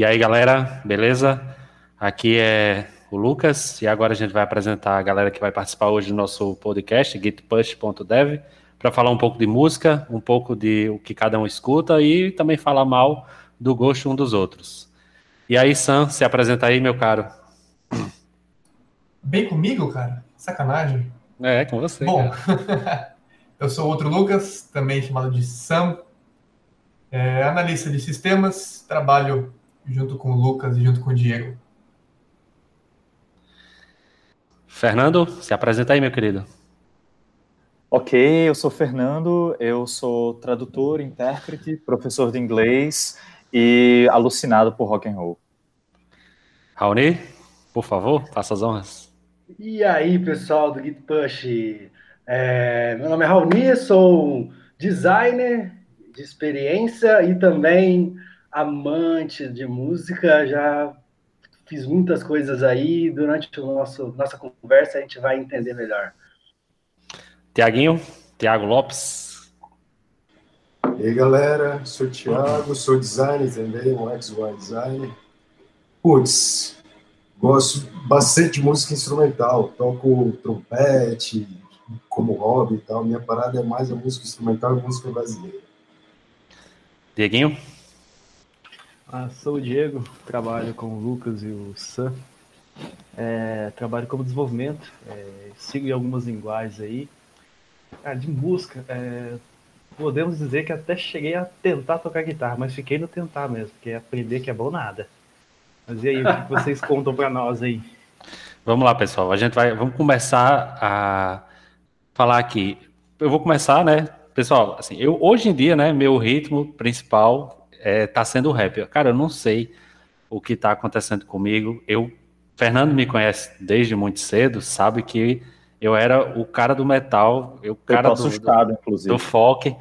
[0.00, 1.42] E aí, galera, beleza?
[1.98, 5.90] Aqui é o Lucas e agora a gente vai apresentar a galera que vai participar
[5.90, 8.40] hoje do nosso podcast, gitpush.dev,
[8.78, 12.30] para falar um pouco de música, um pouco de o que cada um escuta e
[12.30, 13.28] também falar mal
[13.60, 14.90] do gosto um dos outros.
[15.46, 17.26] E aí, Sam, se apresenta aí, meu caro.
[19.22, 20.24] Bem comigo, cara?
[20.34, 21.12] Sacanagem.
[21.42, 22.06] É, com você.
[22.06, 22.32] Bom,
[23.60, 25.98] eu sou outro Lucas, também chamado de Sam,
[27.12, 31.56] é, analista de sistemas, trabalho junto com o Lucas e junto com o Diego.
[34.66, 36.44] Fernando, se apresenta aí, meu querido.
[37.90, 43.18] Ok, eu sou Fernando, eu sou tradutor, intérprete, professor de inglês
[43.52, 45.38] e alucinado por rock and roll.
[46.74, 47.18] Raoni,
[47.74, 49.12] por favor, faça as honras.
[49.58, 51.46] E aí, pessoal do Git Push?
[52.26, 55.72] É, meu nome é Raoni, sou designer
[56.14, 58.16] de experiência e também
[58.50, 60.46] amante de música.
[60.46, 60.96] Já
[61.66, 63.10] fiz muitas coisas aí.
[63.10, 66.12] Durante o nosso nossa conversa a gente vai entender melhor.
[67.54, 68.00] Tiaguinho,
[68.38, 69.52] Tiago Lopes.
[70.98, 75.10] E aí, galera, sou o Thiago, sou designer também, um XY designer.
[76.02, 76.76] Putz,
[77.38, 81.48] gosto bastante de música instrumental, toco trompete,
[82.08, 83.04] como hobby e tal.
[83.04, 85.58] Minha parada é mais a música instrumental e música brasileira.
[87.16, 87.56] Dieguinho?
[89.12, 92.12] Ah, sou o Diego, trabalho com o Lucas e o Sam.
[93.18, 97.08] É, trabalho como desenvolvimento, é, sigo em algumas linguagens aí.
[98.04, 99.34] Ah, de música, é,
[99.98, 103.92] podemos dizer que até cheguei a tentar tocar guitarra, mas fiquei no tentar mesmo, porque
[103.92, 105.08] aprender que é bom nada.
[105.88, 107.82] Mas e aí, o que vocês contam para nós aí?
[108.64, 109.32] Vamos lá, pessoal.
[109.32, 111.42] A gente vai, vamos começar a
[112.14, 112.78] falar aqui.
[113.18, 114.08] Eu vou começar, né?
[114.34, 118.86] Pessoal, assim, eu hoje em dia, né, meu ritmo principal é, tá sendo rap.
[118.86, 119.72] Cara, eu não sei
[120.28, 121.82] o que tá acontecendo comigo.
[121.88, 122.10] Eu,
[122.56, 125.42] Fernando me conhece desde muito cedo, sabe que
[125.80, 129.08] eu era o cara do metal, eu cara do, assustado, do, inclusive.
[129.08, 129.74] do folk.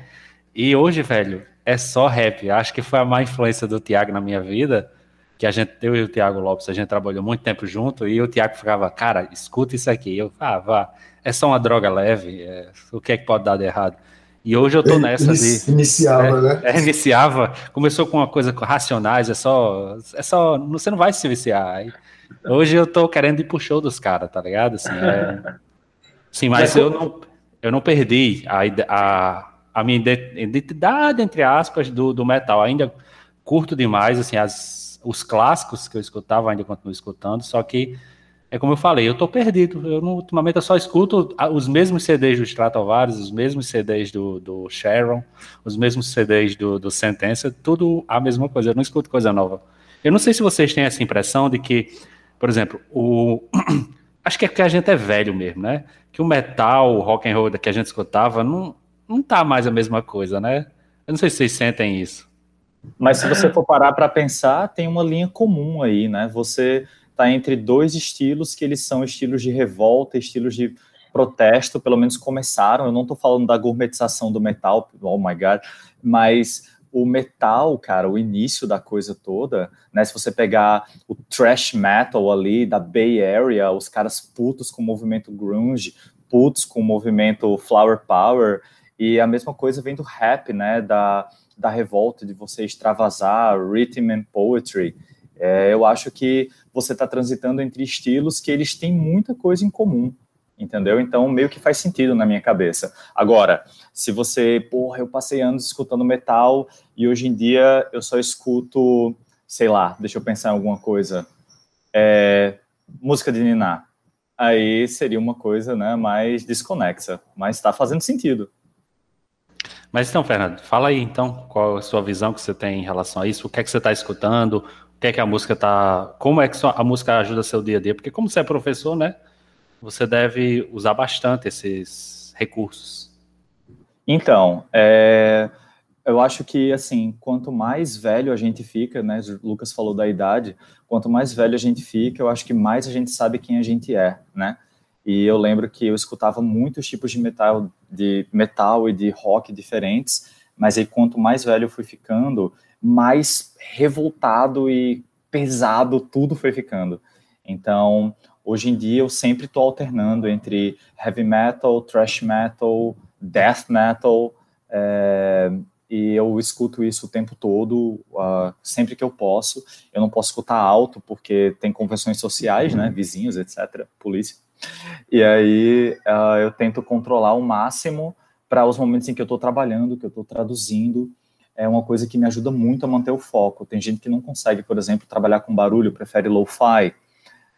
[0.55, 2.49] E hoje, velho, é só rap.
[2.49, 4.91] Acho que foi a má influência do Thiago na minha vida,
[5.37, 8.21] que a gente, eu e o Thiago Lopes, a gente trabalhou muito tempo junto, e
[8.21, 10.17] o Thiago ficava, cara, escuta isso aqui.
[10.17, 10.93] Eu, ah, vá,
[11.23, 13.97] é só uma droga leve, é, o que é que pode dar de errado?
[14.43, 15.71] E hoje eu tô nessa de.
[15.71, 16.61] Iniciava, é, né?
[16.75, 19.97] É, iniciava, começou com uma coisa com racionais, é só.
[20.13, 20.57] É só.
[20.57, 21.85] Você não vai se viciar.
[22.45, 24.75] Hoje eu tô querendo ir pro show dos caras, tá ligado?
[24.75, 25.55] Assim, é,
[26.31, 27.21] sim, mas eu não,
[27.61, 29.97] eu não perdi a, a, a minha
[30.37, 32.61] identidade, entre aspas, do, do metal.
[32.61, 32.93] Ainda
[33.43, 37.97] curto demais, assim, as, os clássicos que eu escutava, ainda continuo escutando, só que
[38.51, 39.87] é como eu falei, eu tô perdido.
[39.87, 44.39] Eu não, ultimamente eu só escuto os mesmos CDs do Stratovarius, os mesmos CDs do,
[44.39, 45.23] do Sharon,
[45.63, 48.71] os mesmos CDs do, do Sentença, tudo a mesma coisa.
[48.71, 49.61] Eu não escuto coisa nova.
[50.03, 51.89] Eu não sei se vocês têm essa impressão de que,
[52.39, 53.43] por exemplo, o
[54.25, 55.83] acho que é porque a gente é velho mesmo, né?
[56.11, 58.75] Que o metal, o rock and roll que a gente escutava não
[59.07, 60.67] não tá mais a mesma coisa, né?
[61.05, 62.29] Eu não sei se vocês sentem isso.
[62.97, 66.29] Mas se você for parar para pensar, tem uma linha comum aí, né?
[66.31, 66.87] Você
[67.19, 70.73] está entre dois estilos que eles são estilos de revolta, estilos de
[71.11, 72.85] protesto, pelo menos começaram.
[72.85, 75.59] Eu não estou falando da gourmetização do metal, oh my god,
[76.01, 80.03] mas o metal, cara, o início da coisa toda, né?
[80.05, 84.85] Se você pegar o thrash metal ali da Bay Area, os caras putos com o
[84.85, 85.93] movimento grunge,
[86.29, 88.61] putos com o movimento flower power,
[88.97, 90.81] e a mesma coisa vem do rap, né?
[90.81, 94.95] Da, da revolta, de você extravasar, rhythm and poetry.
[95.39, 99.69] É, eu acho que você está transitando entre estilos que eles têm muita coisa em
[99.69, 100.13] comum,
[100.57, 100.99] entendeu?
[100.99, 102.93] Então, meio que faz sentido na minha cabeça.
[103.15, 103.63] Agora,
[103.93, 109.15] se você, porra, eu passei anos escutando metal e hoje em dia eu só escuto,
[109.47, 111.25] sei lá, deixa eu pensar em alguma coisa,
[111.93, 112.59] é,
[113.01, 113.85] música de Niná.
[114.37, 118.49] Aí seria uma coisa né, mais desconexa, mas está fazendo sentido.
[119.91, 123.21] Mas então, Fernando, fala aí então, qual a sua visão que você tem em relação
[123.21, 123.47] a isso?
[123.47, 124.63] O que é que você está escutando?
[124.99, 126.15] Que é que a música tá.
[126.19, 127.95] Como é que a música ajuda seu dia a dia?
[127.95, 129.15] Porque, como você é professor, né?
[129.81, 133.09] Você deve usar bastante esses recursos.
[134.05, 135.49] Então, é,
[136.05, 139.21] eu acho que, assim, quanto mais velho a gente fica, né?
[139.41, 140.57] O Lucas falou da idade,
[140.87, 143.63] quanto mais velho a gente fica, eu acho que mais a gente sabe quem a
[143.63, 144.57] gente é, né?
[145.05, 149.53] E eu lembro que eu escutava muitos tipos de metal, de metal e de rock
[149.53, 156.51] diferentes, mas aí quanto mais velho eu fui ficando, mais revoltado e pesado tudo foi
[156.51, 157.01] ficando.
[157.45, 164.33] Então, hoje em dia eu sempre estou alternando entre heavy metal, thrash metal, death metal,
[164.69, 165.51] é,
[165.89, 169.63] e eu escuto isso o tempo todo, uh, sempre que eu posso.
[169.91, 174.37] Eu não posso escutar alto porque tem convenções sociais, né, vizinhos, etc, polícia.
[175.11, 178.15] E aí uh, eu tento controlar o máximo
[178.47, 181.11] para os momentos em que eu estou trabalhando, que eu estou traduzindo.
[181.59, 183.65] É uma coisa que me ajuda muito a manter o foco.
[183.65, 186.93] Tem gente que não consegue, por exemplo, trabalhar com barulho, prefere lo-fi,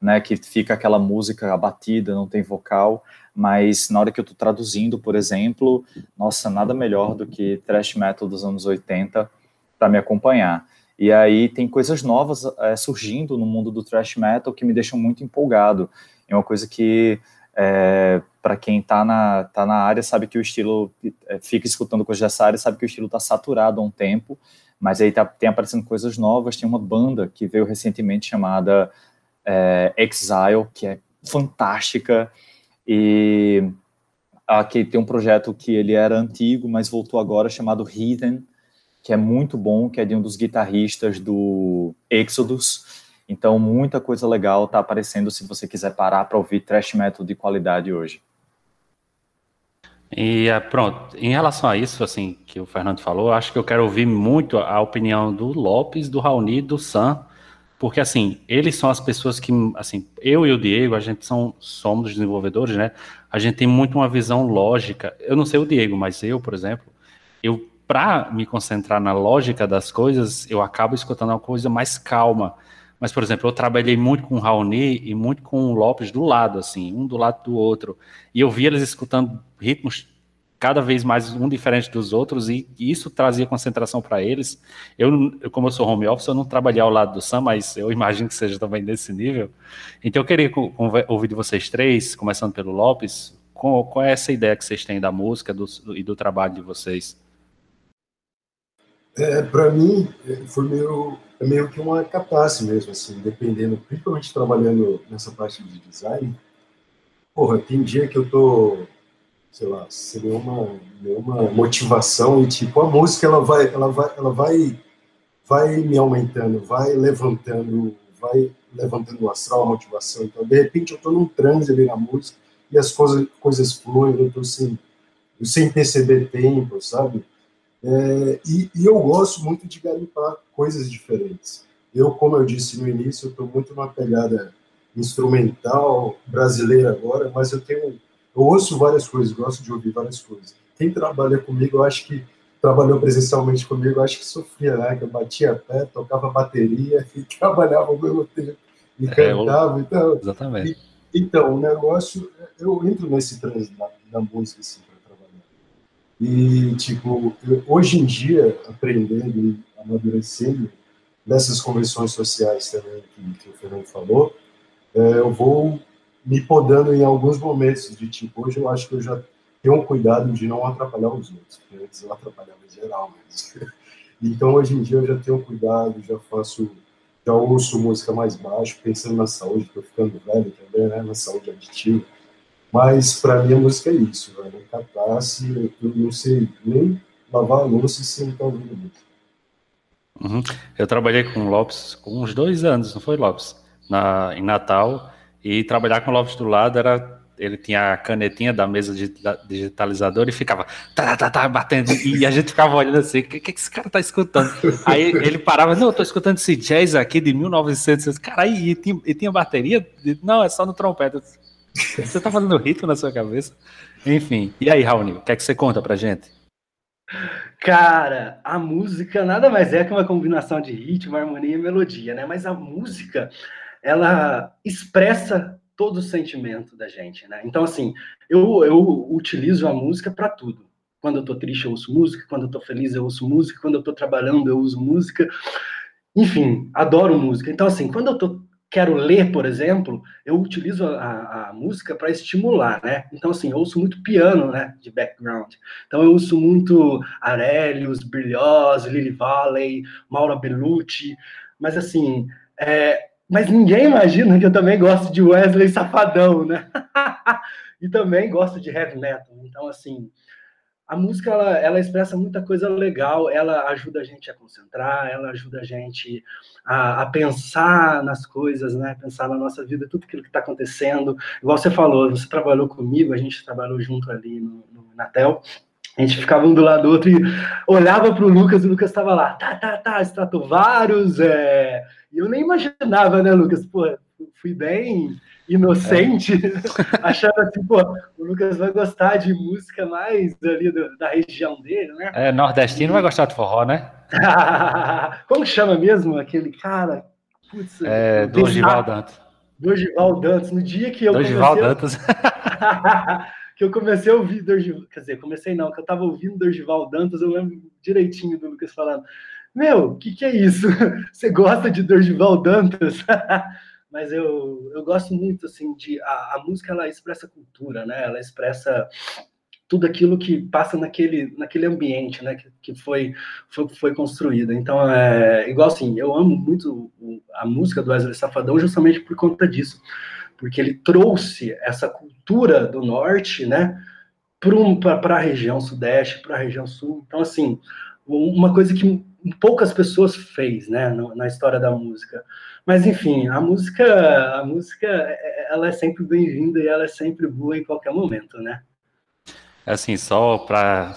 [0.01, 3.03] né, que fica aquela música abatida, não tem vocal,
[3.36, 5.86] mas na hora que eu estou traduzindo, por exemplo,
[6.18, 9.30] nossa, nada melhor do que thrash metal dos anos 80
[9.77, 10.65] para me acompanhar.
[10.98, 14.98] E aí tem coisas novas é, surgindo no mundo do thrash metal que me deixam
[14.98, 15.88] muito empolgado.
[16.27, 17.19] É uma coisa que,
[17.56, 20.92] é, para quem está na, tá na área, sabe que o estilo,
[21.27, 24.38] é, fica escutando coisas dessa área, sabe que o estilo está saturado há um tempo,
[24.80, 26.56] mas aí tá, tem aparecendo coisas novas.
[26.56, 28.92] Tem uma banda que veio recentemente chamada
[29.45, 32.31] é, Exile, que é fantástica,
[32.88, 33.69] e
[34.48, 38.44] aqui tem um projeto que ele era antigo, mas voltou agora, chamado Heathen,
[39.03, 42.86] que é muito bom, que é de um dos guitarristas do Exodus.
[43.28, 47.36] Então, muita coisa legal está aparecendo se você quiser parar para ouvir thrash metal de
[47.36, 48.22] qualidade hoje.
[50.16, 53.64] E é, pronto, em relação a isso, assim, que o Fernando falou, acho que eu
[53.64, 57.26] quero ouvir muito a opinião do Lopes, do Raoni, do Sam,
[57.80, 61.56] porque assim, eles são as pessoas que, assim, eu e o Diego, a gente são,
[61.60, 62.92] somos desenvolvedores, né?
[63.32, 65.16] A gente tem muito uma visão lógica.
[65.20, 66.86] Eu não sei o Diego, mas eu, por exemplo,
[67.42, 72.54] eu para me concentrar na lógica das coisas, eu acabo escutando uma coisa mais calma.
[73.01, 76.24] Mas, por exemplo, eu trabalhei muito com o Raoni e muito com o Lopes do
[76.24, 77.98] lado, assim, um do lado do outro.
[78.33, 80.07] E eu via eles escutando ritmos
[80.59, 84.62] cada vez mais um diferente dos outros e, isso trazia concentração para eles.
[85.00, 87.92] Eu, como eu sou home office, eu não trabalhei ao lado do Sam, mas eu
[87.92, 89.50] imagino que seja também desse nível.
[90.03, 90.51] Então eu queria
[91.07, 95.12] ouvir de vocês três, começando pelo Lopes, qual, é essa ideia que vocês têm da
[95.12, 95.65] música do,
[95.95, 97.19] e do trabalho de vocês?
[99.18, 100.07] É, para mim,
[100.45, 105.80] foi meio, é meio que uma capace mesmo, assim, dependendo, principalmente trabalhando nessa parte de
[105.80, 106.36] design.
[107.34, 108.86] Porra, tem dia que eu tô
[109.52, 114.32] sei lá, seria uma, uma motivação e tipo a música ela vai, ela vai, ela
[114.32, 114.80] vai,
[115.46, 120.24] vai me aumentando, vai levantando, vai levantando o astral, a motivação.
[120.24, 122.38] Então, de repente, eu estou num transe ali na música
[122.72, 124.80] e as coisas, coisas fluem, eu estou sem,
[125.44, 127.26] sem perceber tempo, sabe?
[127.83, 131.66] É, e, e, eu gosto muito de garimpar coisas diferentes.
[131.94, 134.54] Eu, como eu disse no início, estou muito numa pegada
[134.95, 138.00] instrumental brasileira agora, mas eu tenho
[138.36, 140.56] eu ouço várias coisas, gosto de ouvir várias coisas.
[140.78, 142.24] Quem trabalha comigo, eu acho que
[142.62, 144.95] trabalhou presencialmente comigo, eu acho que sofria, né?
[144.95, 148.57] Que eu batia pé, tocava bateria e trabalhava ao mesmo tempo
[149.00, 149.80] e é, cantava.
[149.80, 150.77] Então, exatamente.
[151.13, 154.80] E, então, o negócio, eu entro nesse trânsito da, da música assim.
[156.22, 160.72] E tipo, eu, hoje em dia, aprendendo e amadurecendo
[161.26, 164.36] nessas convenções sociais também que, que o Fernando falou,
[164.94, 165.80] é, eu vou
[166.24, 169.20] me podando em alguns momentos de tipo, hoje eu acho que eu já
[169.64, 173.12] tenho um cuidado de não atrapalhar os outros, porque antes eu atrapalhava geral.
[174.24, 176.70] Então hoje em dia eu já tenho cuidado, já faço,
[177.26, 181.50] já ouço música mais baixo, pensando na saúde, estou ficando velho também, né, na saúde
[181.50, 182.06] aditiva.
[182.72, 187.02] Mas para mim a música é isso, velho, catarse, eu não sei nem
[187.32, 189.12] lavar a louça sem estar ouvindo música.
[190.24, 190.44] Uhum.
[190.78, 193.56] Eu trabalhei com o Lopes com uns dois anos, não foi, Lopes?
[193.90, 195.12] Na, em Natal,
[195.44, 197.20] e trabalhar com o Lopes do lado era.
[197.38, 198.94] Ele tinha a canetinha da mesa
[199.48, 201.92] digitalizadora e ficava tá, tá, tá, batendo.
[201.92, 204.54] E a gente ficava olhando assim: o que, que esse cara tá escutando?
[204.86, 208.20] Aí ele parava: não, eu tô escutando esse jazz aqui de 1900.
[208.20, 209.88] Cara, e tinha, e tinha bateria?
[210.22, 211.18] Não, é só no trompete.
[212.06, 213.56] Você tá fazendo ritmo na sua cabeça?
[214.06, 214.54] Enfim.
[214.60, 216.30] E aí, Raoni, o que é que você conta pra gente?
[217.60, 222.25] Cara, a música nada mais é que uma combinação de ritmo, harmonia e melodia, né?
[222.25, 223.30] Mas a música
[223.84, 227.42] ela expressa todo o sentimento da gente, né?
[227.44, 227.94] Então, assim,
[228.30, 230.66] eu, eu utilizo a música para tudo.
[231.00, 232.25] Quando eu tô triste, eu ouço música.
[232.30, 233.60] Quando eu tô feliz, eu ouço música.
[233.60, 235.28] Quando eu tô trabalhando, eu uso música.
[236.16, 237.50] Enfim, adoro música.
[237.50, 238.40] Então, assim, quando eu tô,
[238.72, 243.04] quero ler, por exemplo, eu utilizo a, a música para estimular, né?
[243.12, 245.54] Então, assim, eu ouço muito piano, né, de background.
[245.86, 251.18] Então, eu ouço muito Aurelius, Berlioz, Lily Valley, Maura Bellucci.
[251.60, 256.70] Mas, assim, é, mas ninguém imagina que eu também gosto de Wesley Safadão, né?
[257.82, 259.36] e também gosto de heavy metal.
[259.44, 260.10] Então, assim,
[260.91, 265.29] a música ela, ela, expressa muita coisa legal, ela ajuda a gente a concentrar, ela
[265.29, 266.21] ajuda a gente
[266.65, 268.98] a, a pensar nas coisas, né?
[269.01, 271.15] Pensar na nossa vida, tudo aquilo que está acontecendo.
[271.41, 275.41] Igual você falou, você trabalhou comigo, a gente trabalhou junto ali no, no Natel.
[275.98, 277.21] A gente ficava um do lado do outro e
[277.69, 281.86] olhava para o Lucas e o Lucas estava lá, tá, tá, tá, Stratovarius, é...
[282.12, 283.65] E eu nem imaginava, né, Lucas?
[283.65, 283.98] Pô,
[284.41, 285.15] fui bem
[285.53, 286.51] inocente, é.
[287.03, 287.81] achando assim, pô,
[288.17, 292.12] o Lucas vai gostar de música mais ali do, da região dele, né?
[292.13, 292.93] É, nordestino e...
[292.93, 293.91] vai gostar de forró, né?
[295.27, 297.05] Como chama mesmo aquele cara?
[297.50, 299.22] Putz, é, Dorival Dantas.
[299.60, 300.51] Dorival Dantas.
[300.51, 301.67] No dia que eu Dorival comecei...
[301.67, 301.98] Dantas.
[303.58, 304.84] que eu comecei a ouvir Dorival...
[304.91, 308.74] Quer dizer, comecei não, que eu tava ouvindo Dorival Dantas, eu lembro direitinho do Lucas
[308.74, 309.03] falando
[309.53, 310.65] meu, o que, que é isso?
[311.12, 313.03] Você gosta de Dorival Dantas?
[313.91, 316.01] Mas eu, eu gosto muito, assim, de...
[316.01, 318.03] A, a música, ela expressa cultura, né?
[318.03, 318.88] Ela expressa
[319.71, 323.13] tudo aquilo que passa naquele, naquele ambiente, né, que, que foi,
[323.48, 324.51] foi, foi construído.
[324.51, 326.91] Então, é igual assim, eu amo muito
[327.36, 329.81] a música do Wesley Safadão justamente por conta disso,
[330.38, 333.81] porque ele trouxe essa cultura do norte, né,
[335.01, 337.05] para a região sudeste, para a região sul.
[337.07, 337.57] Então, assim,
[338.05, 339.05] uma coisa que
[339.39, 342.25] poucas pessoas fez, né, na história da música.
[342.65, 344.88] Mas enfim, a música, a música,
[345.50, 348.62] ela é sempre bem-vinda e ela é sempre boa em qualquer momento, né?
[349.65, 350.96] Assim, só para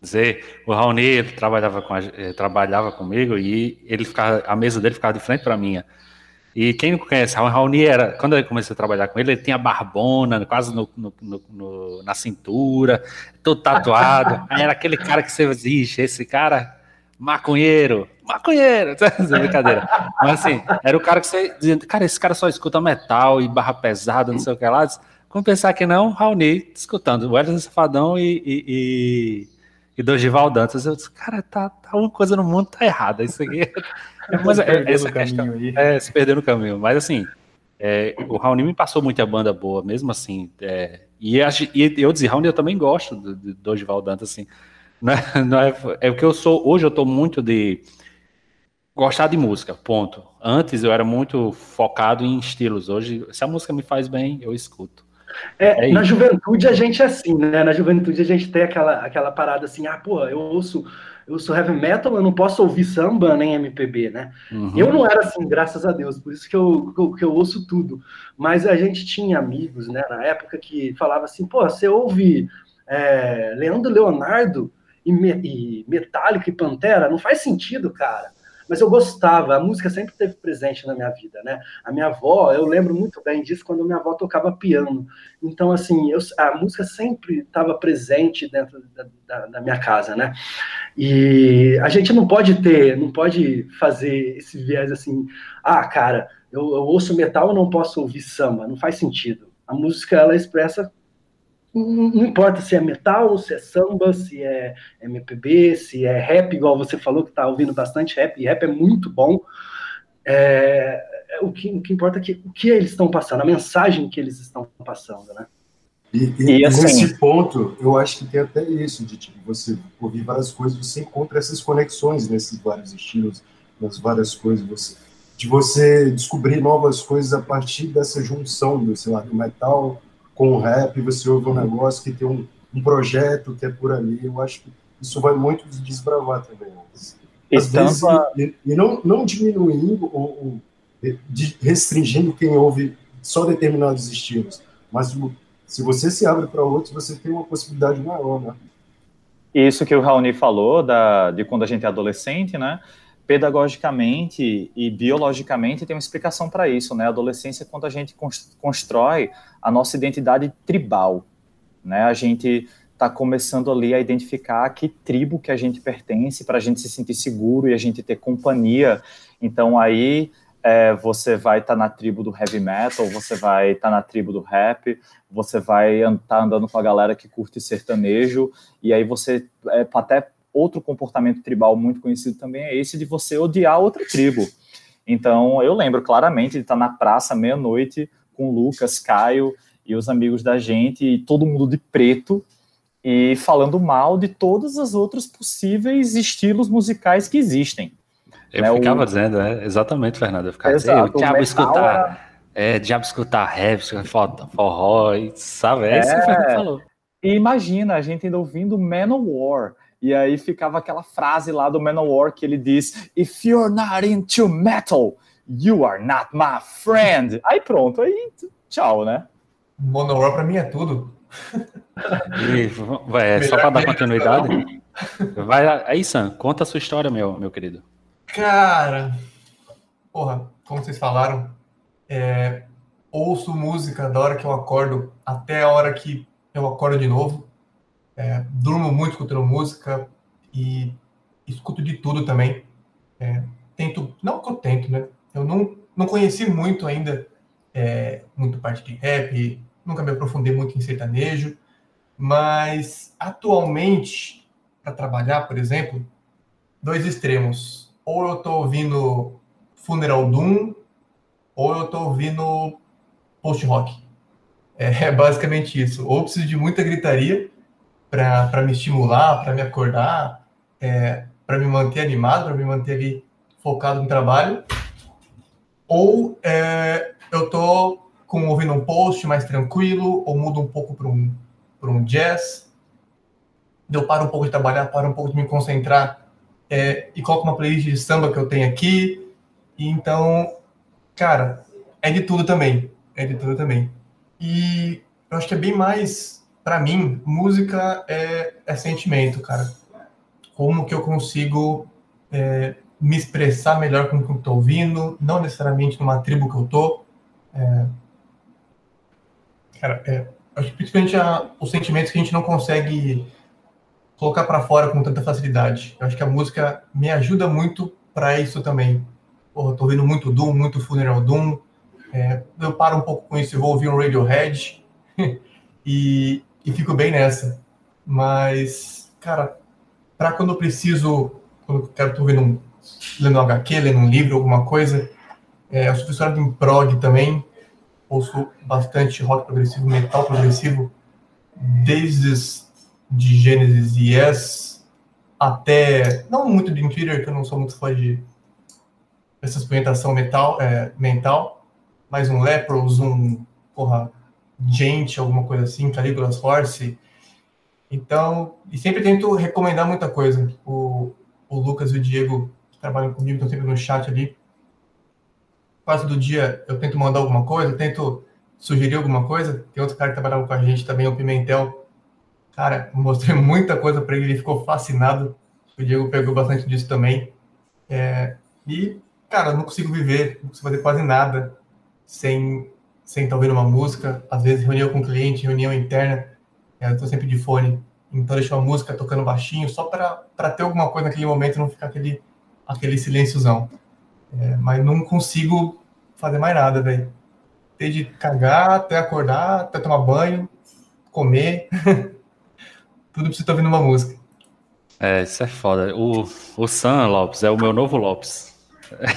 [0.00, 4.94] dizer, o Raoni trabalhava com a, eh, trabalhava comigo e ele ficava, a mesa dele
[4.94, 5.84] ficava de frente para a minha.
[6.54, 9.42] E quem não conhece, o Raoni era, quando eu comecei a trabalhar com ele, ele
[9.42, 11.12] tinha barbona, quase no, no,
[11.48, 13.04] no, na cintura,
[13.42, 14.44] todo tatuado.
[14.50, 16.79] Aí era aquele cara que você exige, esse cara
[17.20, 18.96] maconheiro, maconheiro,
[19.28, 19.86] brincadeira.
[20.22, 23.46] Mas assim, era o cara que você dizia, cara, esse cara só escuta metal e
[23.46, 24.88] barra pesada, não sei o que lá.
[25.28, 29.48] Como pensar que não, Raoni escutando o Wesley Safadão e, e, e,
[29.98, 30.86] e Dorival Dantas.
[30.86, 33.22] Eu disse, cara, tá, tá uma coisa no mundo tá errada.
[33.22, 33.60] Isso aqui.
[33.60, 33.72] É,
[34.42, 35.74] mas é, essa questão aí.
[35.76, 36.78] é se perder no caminho.
[36.78, 37.26] Mas assim,
[37.78, 40.50] é, o Raoni me passou muita banda boa, mesmo assim.
[40.60, 41.38] É, e,
[41.98, 44.46] eu dizia, Raoni, eu também gosto do, do Dorival Dantas, assim.
[45.00, 46.66] Não é, não é, é o que eu sou.
[46.68, 47.80] Hoje eu estou muito de
[48.94, 50.22] gostar de música, ponto.
[50.42, 52.88] Antes eu era muito focado em estilos.
[52.88, 55.04] Hoje, se a música me faz bem, eu escuto.
[55.58, 57.62] É, é na juventude a gente é assim, né?
[57.62, 60.84] Na juventude a gente tem aquela, aquela parada assim, ah, pô, eu ouço,
[61.26, 64.32] eu sou heavy metal, eu não posso ouvir samba nem MPB, né?
[64.50, 64.72] Uhum.
[64.76, 67.32] Eu não era assim, graças a Deus, por isso que eu, que eu, que eu
[67.32, 68.02] ouço tudo.
[68.36, 72.48] Mas a gente tinha amigos, né, na época que falava assim, pô, você ouve
[72.88, 74.70] é, Leandro Leonardo,
[75.04, 78.32] e, e Metallica e Pantera, não faz sentido, cara.
[78.70, 81.58] Mas eu gostava, a música sempre esteve presente na minha vida, né?
[81.84, 85.08] A minha avó, eu lembro muito bem disso quando minha avó tocava piano.
[85.42, 90.32] Então, assim, eu, a música sempre estava presente dentro da, da, da, minha casa, né?
[90.96, 95.26] E a gente não pode ter, não pode fazer esse viés assim,
[95.64, 99.50] ah, cara, eu, eu ouço metal, eu não posso ouvir samba, não faz sentido.
[99.66, 100.92] A música, ela expressa
[101.72, 106.76] não importa se é metal, se é samba, se é MPB, se é rap, igual
[106.76, 109.40] você falou que está ouvindo bastante rap, e rap é muito bom.
[110.24, 113.46] É, é, o, que, o que importa é que, o que eles estão passando, a
[113.46, 115.46] mensagem que eles estão passando, né?
[116.12, 119.78] E, e, e assim, nesse ponto, eu acho que tem até isso, de tipo, você
[120.00, 123.44] ouvir várias coisas, você encontra essas conexões nesses vários estilos,
[123.80, 124.96] nas várias coisas, você,
[125.36, 130.02] de você descobrir novas coisas a partir dessa junção do, sei lá, do metal
[130.40, 133.92] com o rap, você ouve um negócio que tem um, um projeto que é por
[133.92, 134.18] ali.
[134.24, 136.72] Eu acho que isso vai muito desbravar também.
[137.54, 138.00] Às vezes,
[138.38, 140.60] e, e, não, não diminuindo ou, ou
[141.60, 145.14] restringindo quem ouve só determinados estilos, mas
[145.66, 148.54] se você se abre para outros, você tem uma possibilidade maior, né?
[149.54, 152.80] Isso que o Raoni falou, da, de quando a gente é adolescente, né?
[153.30, 157.04] Pedagogicamente e biologicamente tem uma explicação para isso, né?
[157.04, 158.12] A adolescência é quando a gente
[158.60, 159.30] constrói
[159.62, 161.24] a nossa identidade tribal,
[161.84, 162.02] né?
[162.02, 166.60] A gente está começando ali a identificar que tribo que a gente pertence para a
[166.60, 169.00] gente se sentir seguro e a gente ter companhia.
[169.40, 173.90] Então aí é, você vai estar tá na tribo do heavy metal, você vai estar
[173.90, 174.98] tá na tribo do rap,
[175.30, 178.50] você vai estar tá andando com a galera que curte sertanejo,
[178.82, 183.38] e aí você é, até outro comportamento tribal muito conhecido também é esse de você
[183.38, 184.46] odiar outra tribo.
[185.06, 189.54] Então, eu lembro claramente de estar na praça meia-noite com Lucas, Caio
[189.84, 192.44] e os amigos da gente, e todo mundo de preto,
[193.02, 197.92] e falando mal de todos os outros possíveis estilos musicais que existem.
[198.52, 199.04] Eu né, ficava o...
[199.04, 200.46] dizendo, é, exatamente, Fernando.
[200.46, 201.78] Eu ficava Exato, dizendo, o diabo escutar,
[202.54, 202.74] era...
[202.74, 203.80] é, diabo escutar rap,
[204.52, 205.86] forró, sabe?
[205.86, 206.82] É, é isso que o Fernando falou.
[207.22, 212.32] E imagina a gente ainda ouvindo Manowar, e aí ficava aquela frase lá do Manowar
[212.32, 215.16] que ele diz: If you're not into metal,
[215.46, 217.40] you are not my friend.
[217.44, 218.32] Aí pronto, aí
[218.68, 219.26] tchau, né?
[219.78, 221.14] Manowar pra mim é tudo.
[222.56, 222.66] E,
[223.06, 224.82] vai, só para dar continuidade.
[225.46, 227.82] Vai aí, Sam, conta a sua história, meu, meu querido.
[228.26, 229.12] Cara,
[230.12, 231.50] porra, como vocês falaram,
[232.08, 232.64] é,
[233.10, 237.48] ouço música da hora que eu acordo até a hora que eu acordo de novo.
[238.16, 240.08] É, durmo muito escutando música
[240.52, 240.92] e
[241.46, 242.64] escuto de tudo também.
[243.18, 243.42] É,
[243.76, 245.06] tento, não que eu tento, né?
[245.32, 247.26] Eu não, não conheci muito ainda,
[247.72, 251.56] é, muito parte de rap, nunca me aprofundei muito em sertanejo,
[252.16, 254.48] mas atualmente,
[254.82, 256.04] para trabalhar, por exemplo,
[256.82, 257.94] dois extremos.
[258.04, 259.40] Ou eu estou ouvindo
[259.74, 260.74] Funeral Doom,
[261.54, 262.78] ou eu estou ouvindo
[263.42, 264.02] post-rock.
[264.78, 266.06] É, é basicamente isso.
[266.06, 267.50] Ou preciso de muita gritaria
[268.10, 270.46] para me estimular, para me acordar,
[270.80, 273.24] é, para me manter animado, para me manter ali
[273.62, 274.64] focado no trabalho.
[275.86, 281.08] Ou é, eu tô com ouvindo um post mais tranquilo, ou mudo um pouco para
[281.08, 281.32] um,
[281.82, 282.70] um jazz.
[283.90, 286.26] Eu paro um pouco de trabalhar, paro um pouco de me concentrar
[286.68, 289.28] é, e coloco uma playlist de samba que eu tenho aqui.
[289.76, 290.56] E então,
[291.16, 291.64] cara,
[292.00, 292.90] é de tudo também.
[293.16, 293.90] É de tudo também.
[294.40, 299.70] E eu acho que é bem mais, para mim, música é, é sentimento, cara.
[300.54, 301.86] Como que eu consigo
[302.30, 306.56] é, me expressar melhor com o que eu estou ouvindo, não necessariamente numa tribo que
[306.56, 307.04] eu tô.
[307.54, 307.86] É,
[309.80, 313.26] cara, é, acho que principalmente a, os sentimentos que a gente não consegue
[314.16, 315.96] colocar para fora com tanta facilidade.
[315.98, 319.06] Eu acho que a música me ajuda muito para isso também.
[319.54, 321.58] Porra, tô ouvindo muito Doom, muito Funeral Doom.
[322.12, 324.84] É, eu paro um pouco com isso e vou ouvir um Radiohead
[325.86, 327.60] e, e fico bem nessa.
[328.06, 329.58] Mas, cara,
[330.16, 332.58] para quando eu preciso, quando eu quero ouvindo um,
[333.20, 335.10] lendo um HQ, lendo um livro, alguma coisa,
[335.70, 337.44] é, eu sou professor em prog também,
[338.08, 340.92] ouço bastante rock progressivo, metal progressivo,
[341.56, 342.68] desde
[343.10, 344.70] de Genesis e Yes
[345.40, 348.22] até, não muito de Twitter, que eu não sou muito fã de
[349.40, 351.66] essa experimentação metal, é, mental,
[352.10, 353.42] mas um Lepros, um,
[353.74, 354.12] porra,
[354.68, 356.98] Gente, alguma coisa assim, Caligula's Horse.
[357.90, 360.52] Então, e sempre tento recomendar muita coisa.
[360.64, 361.12] O,
[361.48, 364.36] o Lucas e o Diego que trabalham comigo estão sempre no chat ali
[365.90, 368.24] quase do dia eu tento mandar alguma coisa, tento
[368.56, 369.64] sugerir alguma coisa.
[369.72, 371.88] Tem outro cara que trabalhava com a gente também, o Pimentel.
[372.54, 375.34] Cara, mostrei muita coisa para ele, ele ficou fascinado.
[375.76, 377.32] O Diego pegou bastante disso também.
[377.88, 378.36] É,
[378.68, 381.58] e, cara, não consigo viver, não consigo fazer quase nada
[382.06, 382.70] sem
[383.10, 384.24] sem estar ouvindo uma música.
[384.30, 386.26] Às vezes, reunião com cliente, reunião interna,
[386.78, 387.82] é, eu estou sempre de fone.
[388.12, 391.68] Então, deixo uma música tocando baixinho, só para ter alguma coisa naquele momento e não
[391.68, 392.22] ficar aquele,
[392.64, 393.68] aquele silênciozão.
[394.38, 395.82] É, mas não consigo
[396.14, 397.12] fazer mais nada, velho.
[397.76, 400.48] Desde cagar, até acordar, até tomar banho,
[401.10, 401.68] comer.
[403.12, 404.16] Tudo precisa estar ouvindo uma música.
[405.00, 405.96] É, isso é foda.
[405.96, 408.56] O, o Sam Lopes é o meu novo Lopes.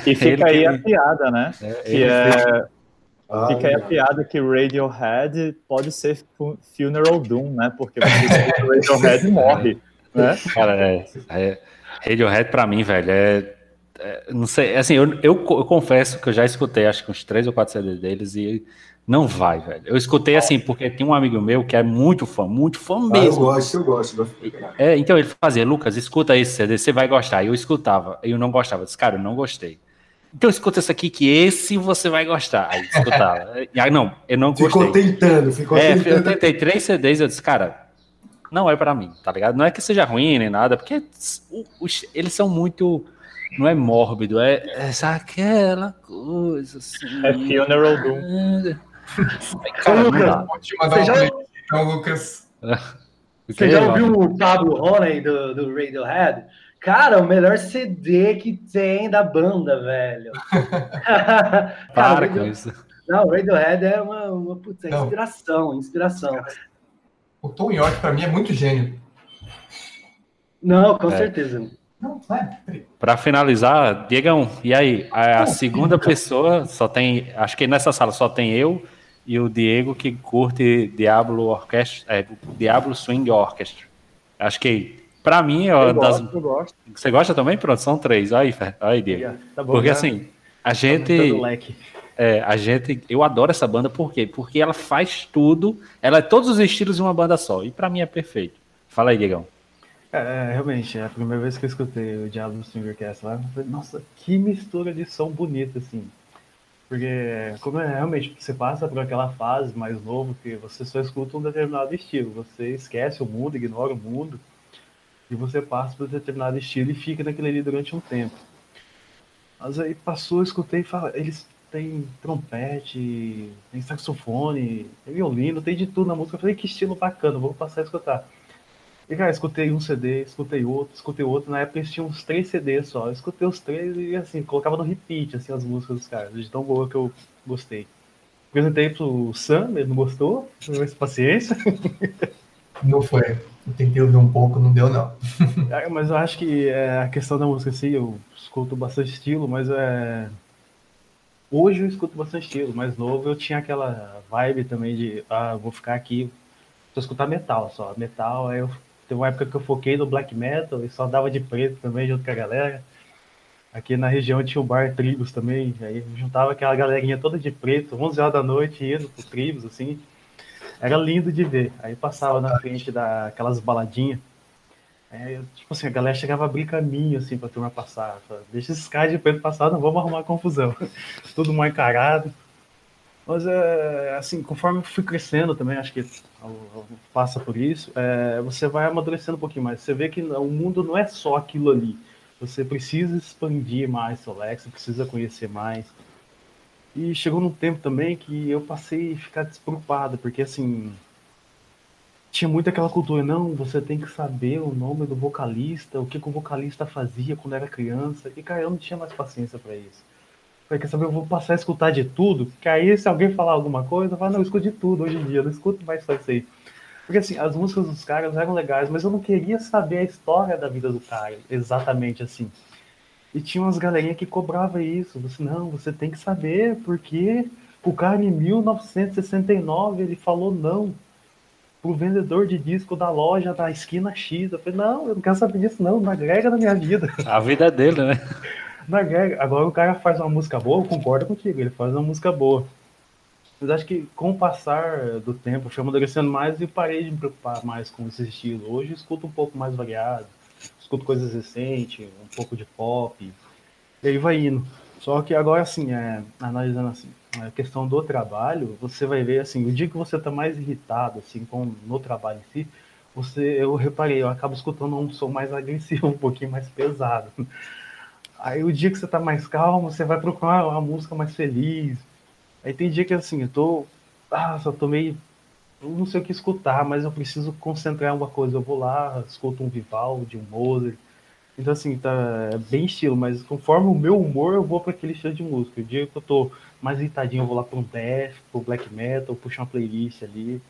[0.03, 0.65] E fica aí que...
[0.65, 1.51] a piada, né?
[1.61, 2.72] É, que é...
[3.29, 6.23] Ah, fica aí a piada que Radiohead pode ser
[6.75, 7.71] Funeral Doom, né?
[7.77, 9.77] Porque o Radiohead morre,
[10.13, 10.37] né?
[10.53, 11.61] Cara, é, é,
[12.05, 13.53] Radiohead pra mim, velho, é
[13.99, 17.23] é, não sei, assim, eu, eu, eu, confesso que eu já escutei acho que uns
[17.23, 18.65] três ou quatro CDs deles e
[19.07, 19.83] não vai, velho.
[19.85, 23.15] Eu escutei assim, porque tem um amigo meu que é muito fã, muito fã mesmo.
[23.15, 24.27] Ah, eu gosto, eu gosto.
[24.77, 27.43] É, então ele fazia, Lucas, escuta esse CD, você vai gostar.
[27.43, 28.81] E eu escutava, e eu não gostava.
[28.81, 29.79] Eu disse, cara, eu não gostei.
[30.33, 32.67] Então escuta esse aqui que esse você vai gostar.
[32.71, 33.61] Aí escutava.
[33.73, 34.67] e aí não, eu não gostei.
[34.67, 36.15] Ficou tentando, ficou é, tentando.
[36.15, 37.87] Eu tentei três CDs, eu disse, cara,
[38.51, 39.55] não é para mim, tá ligado?
[39.55, 41.03] Não é que seja ruim nem nada, porque
[41.79, 43.05] os, eles são muito
[43.57, 47.25] não é mórbido, é essa aquela coisa assim.
[47.25, 48.75] É Funeral Doom.
[49.83, 50.45] Cara, Lucas,
[50.79, 51.13] você já...
[51.65, 52.47] Então, Lucas.
[53.45, 56.45] Você já ouviu o Pablo Honey do, do Radiohead?
[56.83, 60.33] Cara, o melhor CD que tem da banda, velho.
[61.95, 62.73] Para com isso.
[63.07, 66.43] Não, o Radiohead é uma, uma puta, inspiração, inspiração.
[67.41, 68.99] O Tom York, pra mim, é muito gênio.
[70.61, 71.17] Não, com é.
[71.17, 71.69] certeza.
[72.99, 75.07] Para finalizar, Diegão, e aí?
[75.09, 77.31] A, a segunda pessoa só tem.
[77.35, 78.83] Acho que nessa sala só tem eu
[79.25, 82.25] e o Diego que curte Diablo Orquestra, é,
[82.57, 83.85] Diablo Swing Orchestra.
[84.37, 86.19] Acho que para mim é eu das.
[86.19, 86.75] Gosto, eu gosto.
[86.93, 87.57] Você gosta também?
[87.57, 88.33] Pronto, são três.
[88.33, 89.37] Aí, aí Diego.
[89.55, 89.93] Tá bom, Porque já...
[89.93, 90.27] assim,
[90.63, 91.35] a tá gente.
[92.15, 94.27] É, a gente, eu adoro essa banda, por quê?
[94.27, 97.89] Porque ela faz tudo, ela é todos os estilos de uma banda só, e para
[97.89, 98.53] mim é perfeito.
[98.87, 99.47] Fala aí, Diegão.
[100.11, 103.49] É, é, realmente, é a primeira vez que eu escutei o Diablo Swingercast lá, eu
[103.51, 106.07] falei, nossa, que mistura de som bonita, assim.
[106.87, 111.35] Porque como é, realmente você passa por aquela fase mais novo que você só escuta
[111.35, 114.39] um determinado estilo, você esquece o mundo, ignora o mundo,
[115.29, 118.35] e você passa por determinado estilo e fica naquele ali durante um tempo.
[119.59, 126.07] Mas aí passou, escutei, fala, eles têm trompete, tem saxofone, tem violino, tem de tudo
[126.07, 126.35] na música.
[126.35, 128.29] Eu falei, que estilo bacana, vou passar a escutar.
[129.09, 131.51] E, cara, escutei um CD, escutei outro, escutei outro.
[131.51, 133.07] Na época eles tinham uns três CDs só.
[133.07, 136.33] Eu escutei os três e, assim, colocava no repeat, assim, as músicas dos caras.
[136.33, 137.11] De tão boa que eu
[137.45, 137.87] gostei.
[138.49, 140.49] Apresentei pro Sam, ele não gostou.
[140.67, 141.57] Não paciência.
[142.83, 143.37] Não foi.
[143.65, 145.13] Eu tentei ouvir um pouco, não deu, não.
[145.69, 149.47] É, mas eu acho que é, a questão da música, assim, eu escuto bastante estilo,
[149.47, 150.29] mas é
[151.55, 155.71] Hoje eu escuto bastante estilo, mais novo eu tinha aquela vibe também de, ah, vou
[155.71, 156.27] ficar aqui,
[156.95, 157.93] só escutar metal só.
[157.95, 158.71] Metal, aí eu,
[159.07, 162.07] teve uma época que eu foquei no black metal e só dava de preto também
[162.07, 162.83] junto com a galera.
[163.71, 167.95] Aqui na região tinha o bar Tribos também, aí juntava aquela galerinha toda de preto,
[168.03, 169.99] 11 horas da noite indo pro Tribos, assim.
[170.83, 171.71] Era lindo de ver.
[171.79, 174.19] Aí passava na frente daquelas baladinhas
[175.13, 178.19] é, tipo assim, a galera chegava a abrir caminho, assim, pra turma passar.
[178.51, 180.75] Deixa esses caras de preto passar, não vamos arrumar confusão.
[181.35, 182.33] Tudo mal encarado.
[183.27, 186.03] Mas, é, assim, conforme eu fui crescendo também, acho que
[187.13, 189.81] passa por isso, é, você vai amadurecendo um pouquinho mais.
[189.81, 191.95] Você vê que o mundo não é só aquilo ali.
[192.41, 195.85] Você precisa expandir mais leque, você precisa conhecer mais.
[196.95, 200.93] E chegou num tempo também que eu passei a ficar despreocupado, porque, assim,
[202.31, 206.19] tinha muito aquela cultura, não, você tem que saber o nome do vocalista, o que,
[206.19, 208.31] que o vocalista fazia quando era criança.
[208.35, 210.03] E, cara, eu não tinha mais paciência para isso.
[210.67, 213.51] Falei, quer saber, eu vou passar a escutar de tudo, que aí se alguém falar
[213.51, 215.85] alguma coisa, eu falo, não, eu escuto de tudo hoje em dia, eu não escuto
[215.85, 216.45] mais só isso aí.
[217.05, 220.57] Porque assim, as músicas dos caras eram legais, mas eu não queria saber a história
[220.57, 222.49] da vida do cara, exatamente assim.
[223.33, 227.47] E tinha umas galerinhas que cobrava isso, você, não, você tem que saber, porque
[227.83, 230.93] o cara em 1969 ele falou não
[231.81, 234.51] pro vendedor de disco da loja da esquina X.
[234.51, 237.11] Eu falei, não, eu não quero saber disso, não, não agrega na minha vida.
[237.25, 238.21] A vida é dele, né?
[238.87, 239.41] Não agrega.
[239.43, 242.65] Agora o cara faz uma música boa, eu concordo contigo, ele faz uma música boa.
[243.59, 247.11] Mas acho que com o passar do tempo, eu fui amadurecendo mais e parei de
[247.11, 248.73] me preocupar mais com esse estilo.
[248.73, 250.25] Hoje eu escuto um pouco mais variado,
[250.79, 253.31] escuto coisas recentes, um pouco de pop,
[254.01, 254.65] e aí vai indo.
[254.99, 257.09] Só que agora, assim, é, analisando assim,
[257.41, 261.19] a questão do trabalho, você vai ver assim, o dia que você está mais irritado
[261.19, 262.67] assim com no trabalho em si,
[263.15, 267.31] você eu reparei, eu acabo escutando um som mais agressivo, um pouquinho mais pesado.
[268.39, 271.97] Aí o dia que você está mais calmo, você vai procurar uma música mais feliz.
[272.63, 273.85] Aí tem dia que assim, eu tô
[274.31, 275.17] ah, só tô meio
[275.89, 278.57] não sei o que escutar, mas eu preciso concentrar em uma coisa.
[278.57, 280.95] Eu vou lá, escuto um Vivaldi, um Mozart,
[281.57, 285.13] então, assim, tá é bem estilo, mas conforme o meu humor, eu vou para aquele
[285.13, 285.81] estilo de música.
[285.81, 288.91] O dia que eu tô mais irritadinho, eu vou lá para um death, pro black
[288.91, 290.61] metal, puxo uma playlist ali.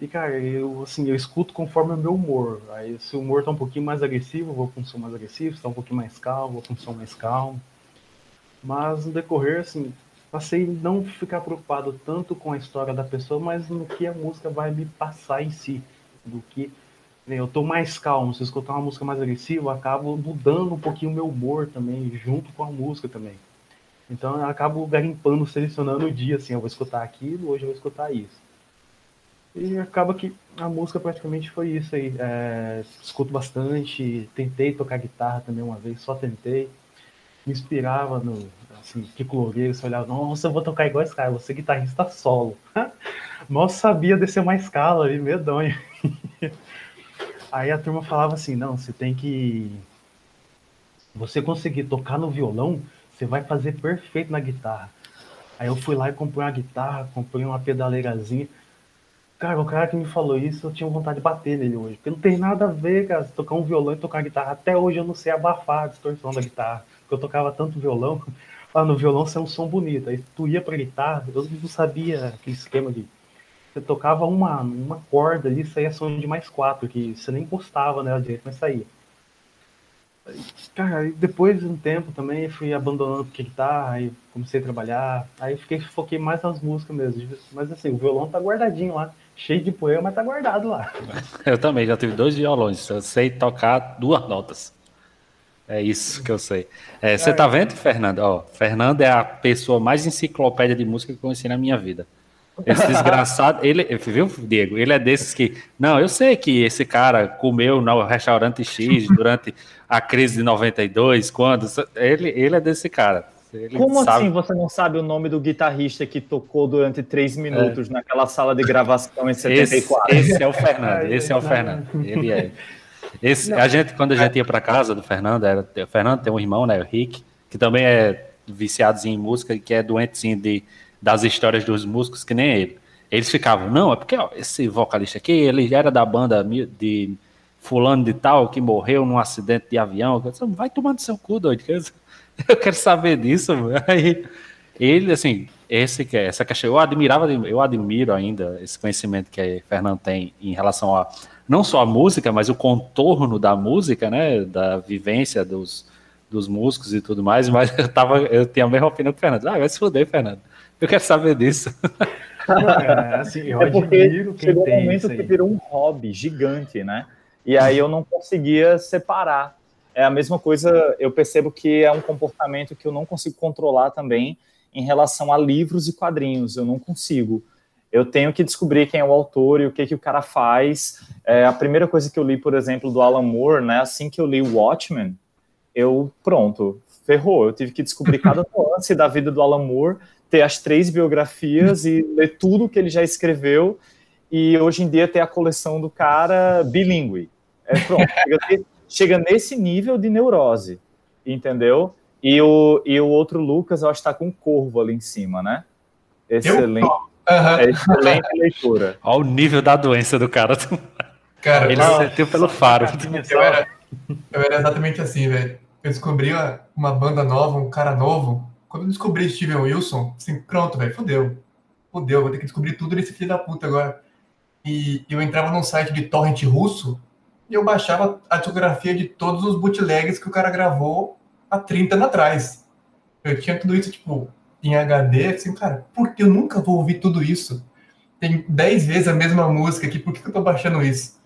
[0.00, 2.60] E, cara, eu, assim, eu escuto conforme o meu humor.
[2.72, 5.14] Aí, se o humor tá um pouquinho mais agressivo, eu vou com um som mais
[5.14, 5.56] agressivo.
[5.56, 7.60] Se tá um pouquinho mais calmo, vou com um som mais calmo.
[8.62, 9.92] Mas, no decorrer, assim,
[10.32, 14.14] passei a não ficar preocupado tanto com a história da pessoa, mas no que a
[14.14, 15.82] música vai me passar em si.
[16.24, 16.72] Do que
[17.28, 21.14] eu tô mais calmo, se escutar uma música mais agressiva, acabo mudando um pouquinho o
[21.14, 23.34] meu humor também, junto com a música também.
[24.10, 27.76] Então eu acabo garimpando, selecionando o dia, assim, eu vou escutar aquilo, hoje eu vou
[27.76, 28.40] escutar isso.
[29.54, 32.14] E acaba que a música praticamente foi isso aí.
[32.18, 36.70] É, escuto bastante, tentei tocar guitarra também uma vez, só tentei.
[37.44, 38.48] Me inspirava no,
[38.82, 42.08] assim, Kiko Loureiro, você olhava, nossa, eu vou tocar igual esse cara, vou ser guitarrista
[42.08, 42.56] solo.
[43.48, 45.76] Mal sabia descer uma escala ali, medonho.
[47.50, 49.70] Aí a turma falava assim, não, você tem que.
[51.14, 52.80] Você conseguir tocar no violão,
[53.12, 54.88] você vai fazer perfeito na guitarra.
[55.58, 58.48] Aí eu fui lá e comprei uma guitarra, comprei uma pedaleirazinha.
[59.38, 61.96] Cara, o cara que me falou isso, eu tinha vontade de bater nele hoje.
[61.96, 64.52] Porque não tem nada a ver, cara, tocar um violão e tocar guitarra.
[64.52, 66.84] Até hoje eu não sei abafar a distorção da guitarra.
[67.00, 68.22] Porque eu tocava tanto violão.
[68.74, 70.08] Ah, no violão você é um som bonito.
[70.08, 73.06] Aí tu ia pra guitarra, eu não sabia aquele esquema de
[73.72, 78.02] você tocava uma, uma corda ali, saía som de mais quatro, que você nem encostava
[78.02, 78.84] nela direito, mas saía.
[80.74, 85.56] Cara, depois de um tempo também fui abandonando porque guitarra, aí comecei a trabalhar, aí
[85.56, 87.36] fiquei, foquei mais nas músicas mesmo.
[87.50, 90.92] Mas assim, o violão tá guardadinho lá, cheio de poeira, mas tá guardado lá.
[91.44, 94.72] Eu também, já tive dois violões, eu sei tocar duas notas.
[95.72, 96.68] É isso que eu sei.
[97.00, 98.18] É, você tá vendo, Fernando?
[98.18, 102.06] Ó, Fernando é a pessoa mais enciclopédia de música que eu conheci na minha vida.
[102.66, 104.76] Esse desgraçado, ele, viu, Diego?
[104.76, 105.56] Ele é desses que.
[105.78, 109.54] Não, eu sei que esse cara comeu no restaurante X durante
[109.88, 111.66] a crise de 92, quando.
[111.96, 113.24] Ele, ele é desse cara.
[113.54, 117.36] Ele Como sabe- assim você não sabe o nome do guitarrista que tocou durante três
[117.36, 120.14] minutos naquela sala de gravação em Esse, 74?
[120.16, 121.86] esse é o Fernando, esse é o Fernando.
[122.04, 122.50] Ele é.
[123.20, 126.32] Esse, a gente, quando a gente ia para casa do Fernando, era, o Fernando tem
[126.32, 130.62] um irmão, né, o Rick, que também é viciadozinho em música, que é doentezinho de,
[131.00, 132.78] das histórias dos músicos, que nem ele.
[133.10, 137.14] Eles ficavam, não, é porque ó, esse vocalista aqui, ele era da banda de
[137.60, 140.20] fulano de tal, que morreu num acidente de avião.
[140.24, 141.62] Eu disse, Vai tomar no seu cu, doido.
[142.48, 143.52] Eu quero saber disso.
[143.86, 144.24] Aí,
[144.80, 149.62] ele, assim, esse que é, essa questão, eu admirava, eu admiro ainda esse conhecimento que
[149.68, 151.06] Fernando tem em relação a
[151.48, 155.86] não só a música, mas o contorno da música, né, da vivência dos,
[156.30, 159.20] dos músicos e tudo mais, mas eu tava, eu tinha a mesma opinião que o
[159.20, 159.46] Fernando.
[159.46, 160.40] Ah, vai se fuder, Fernando.
[160.80, 161.74] Eu quero saber disso.
[162.48, 166.82] É, assim, eu É porque chegou um tem momento isso que virou um hobby gigante,
[166.82, 167.06] né?
[167.46, 169.56] E aí eu não conseguia separar.
[169.94, 173.90] É a mesma coisa, eu percebo que é um comportamento que eu não consigo controlar
[173.90, 174.36] também
[174.74, 176.56] em relação a livros e quadrinhos.
[176.56, 177.42] Eu não consigo.
[177.92, 181.06] Eu tenho que descobrir quem é o autor e o que, que o cara faz.
[181.24, 183.80] É, a primeira coisa que eu li, por exemplo, do Alan Moore, né?
[183.80, 185.16] Assim que eu li Watchmen,
[185.74, 187.44] eu, pronto, ferrou.
[187.44, 189.98] Eu tive que descobrir cada nuance da vida do Alan Moore,
[190.30, 193.78] ter as três biografias e ler tudo que ele já escreveu
[194.30, 197.28] e hoje em dia ter a coleção do cara bilíngue.
[197.66, 200.80] É pronto, chega, chega nesse nível de neurose,
[201.26, 201.94] entendeu?
[202.22, 205.00] E o, e o outro Lucas, eu acho que tá com um corvo ali em
[205.00, 205.64] cima, né?
[206.30, 206.88] Excelente,
[207.28, 207.60] Aham.
[207.60, 208.98] é excelente leitura.
[209.02, 210.56] Olha o nível da doença do cara.
[211.40, 212.86] Cara, Ele eu- sentiu pelo faro.
[213.30, 213.66] eu era,
[214.32, 215.58] eu era exatamente assim, velho.
[215.82, 218.48] Eu descobri uma, uma banda nova, um cara novo.
[218.68, 221.36] Quando eu descobri Steven Wilson, assim, pronto, velho, fodeu.
[221.90, 224.00] Fodeu, vou ter que descobrir tudo desse filho da puta agora.
[224.64, 226.98] E eu entrava num site de torrent russo
[227.50, 231.18] e eu baixava a discografia de todos os bootlegs que o cara gravou
[231.50, 232.64] há 30 anos atrás.
[233.24, 234.28] Eu tinha tudo isso, tipo,
[234.62, 237.64] em HD, assim, cara, por que eu nunca vou ouvir tudo isso?
[238.20, 241.20] Tem 10 vezes a mesma música aqui, por que eu tô baixando isso?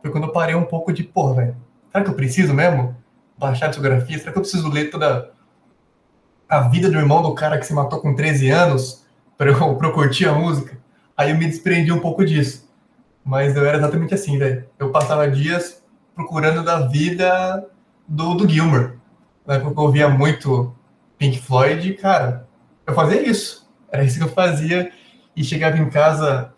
[0.00, 1.56] Foi quando eu parei um pouco de, porra, velho,
[1.90, 2.96] será que eu preciso mesmo
[3.36, 4.18] baixar a discografia?
[4.18, 5.32] Será que eu preciso ler toda
[6.48, 9.04] a vida do irmão do cara que se matou com 13 anos
[9.36, 10.78] pra eu, pra eu curtir a música?
[11.16, 12.70] Aí eu me desprendi um pouco disso.
[13.24, 14.64] Mas eu era exatamente assim, velho.
[14.78, 15.82] Eu passava dias
[16.14, 17.66] procurando da vida
[18.06, 18.96] do, do Gilmer.
[19.44, 20.74] Na época que eu ouvia muito
[21.18, 22.45] Pink Floyd, cara,
[22.86, 23.68] eu fazia isso.
[23.90, 24.92] Era isso que eu fazia.
[25.34, 26.52] E chegava em casa,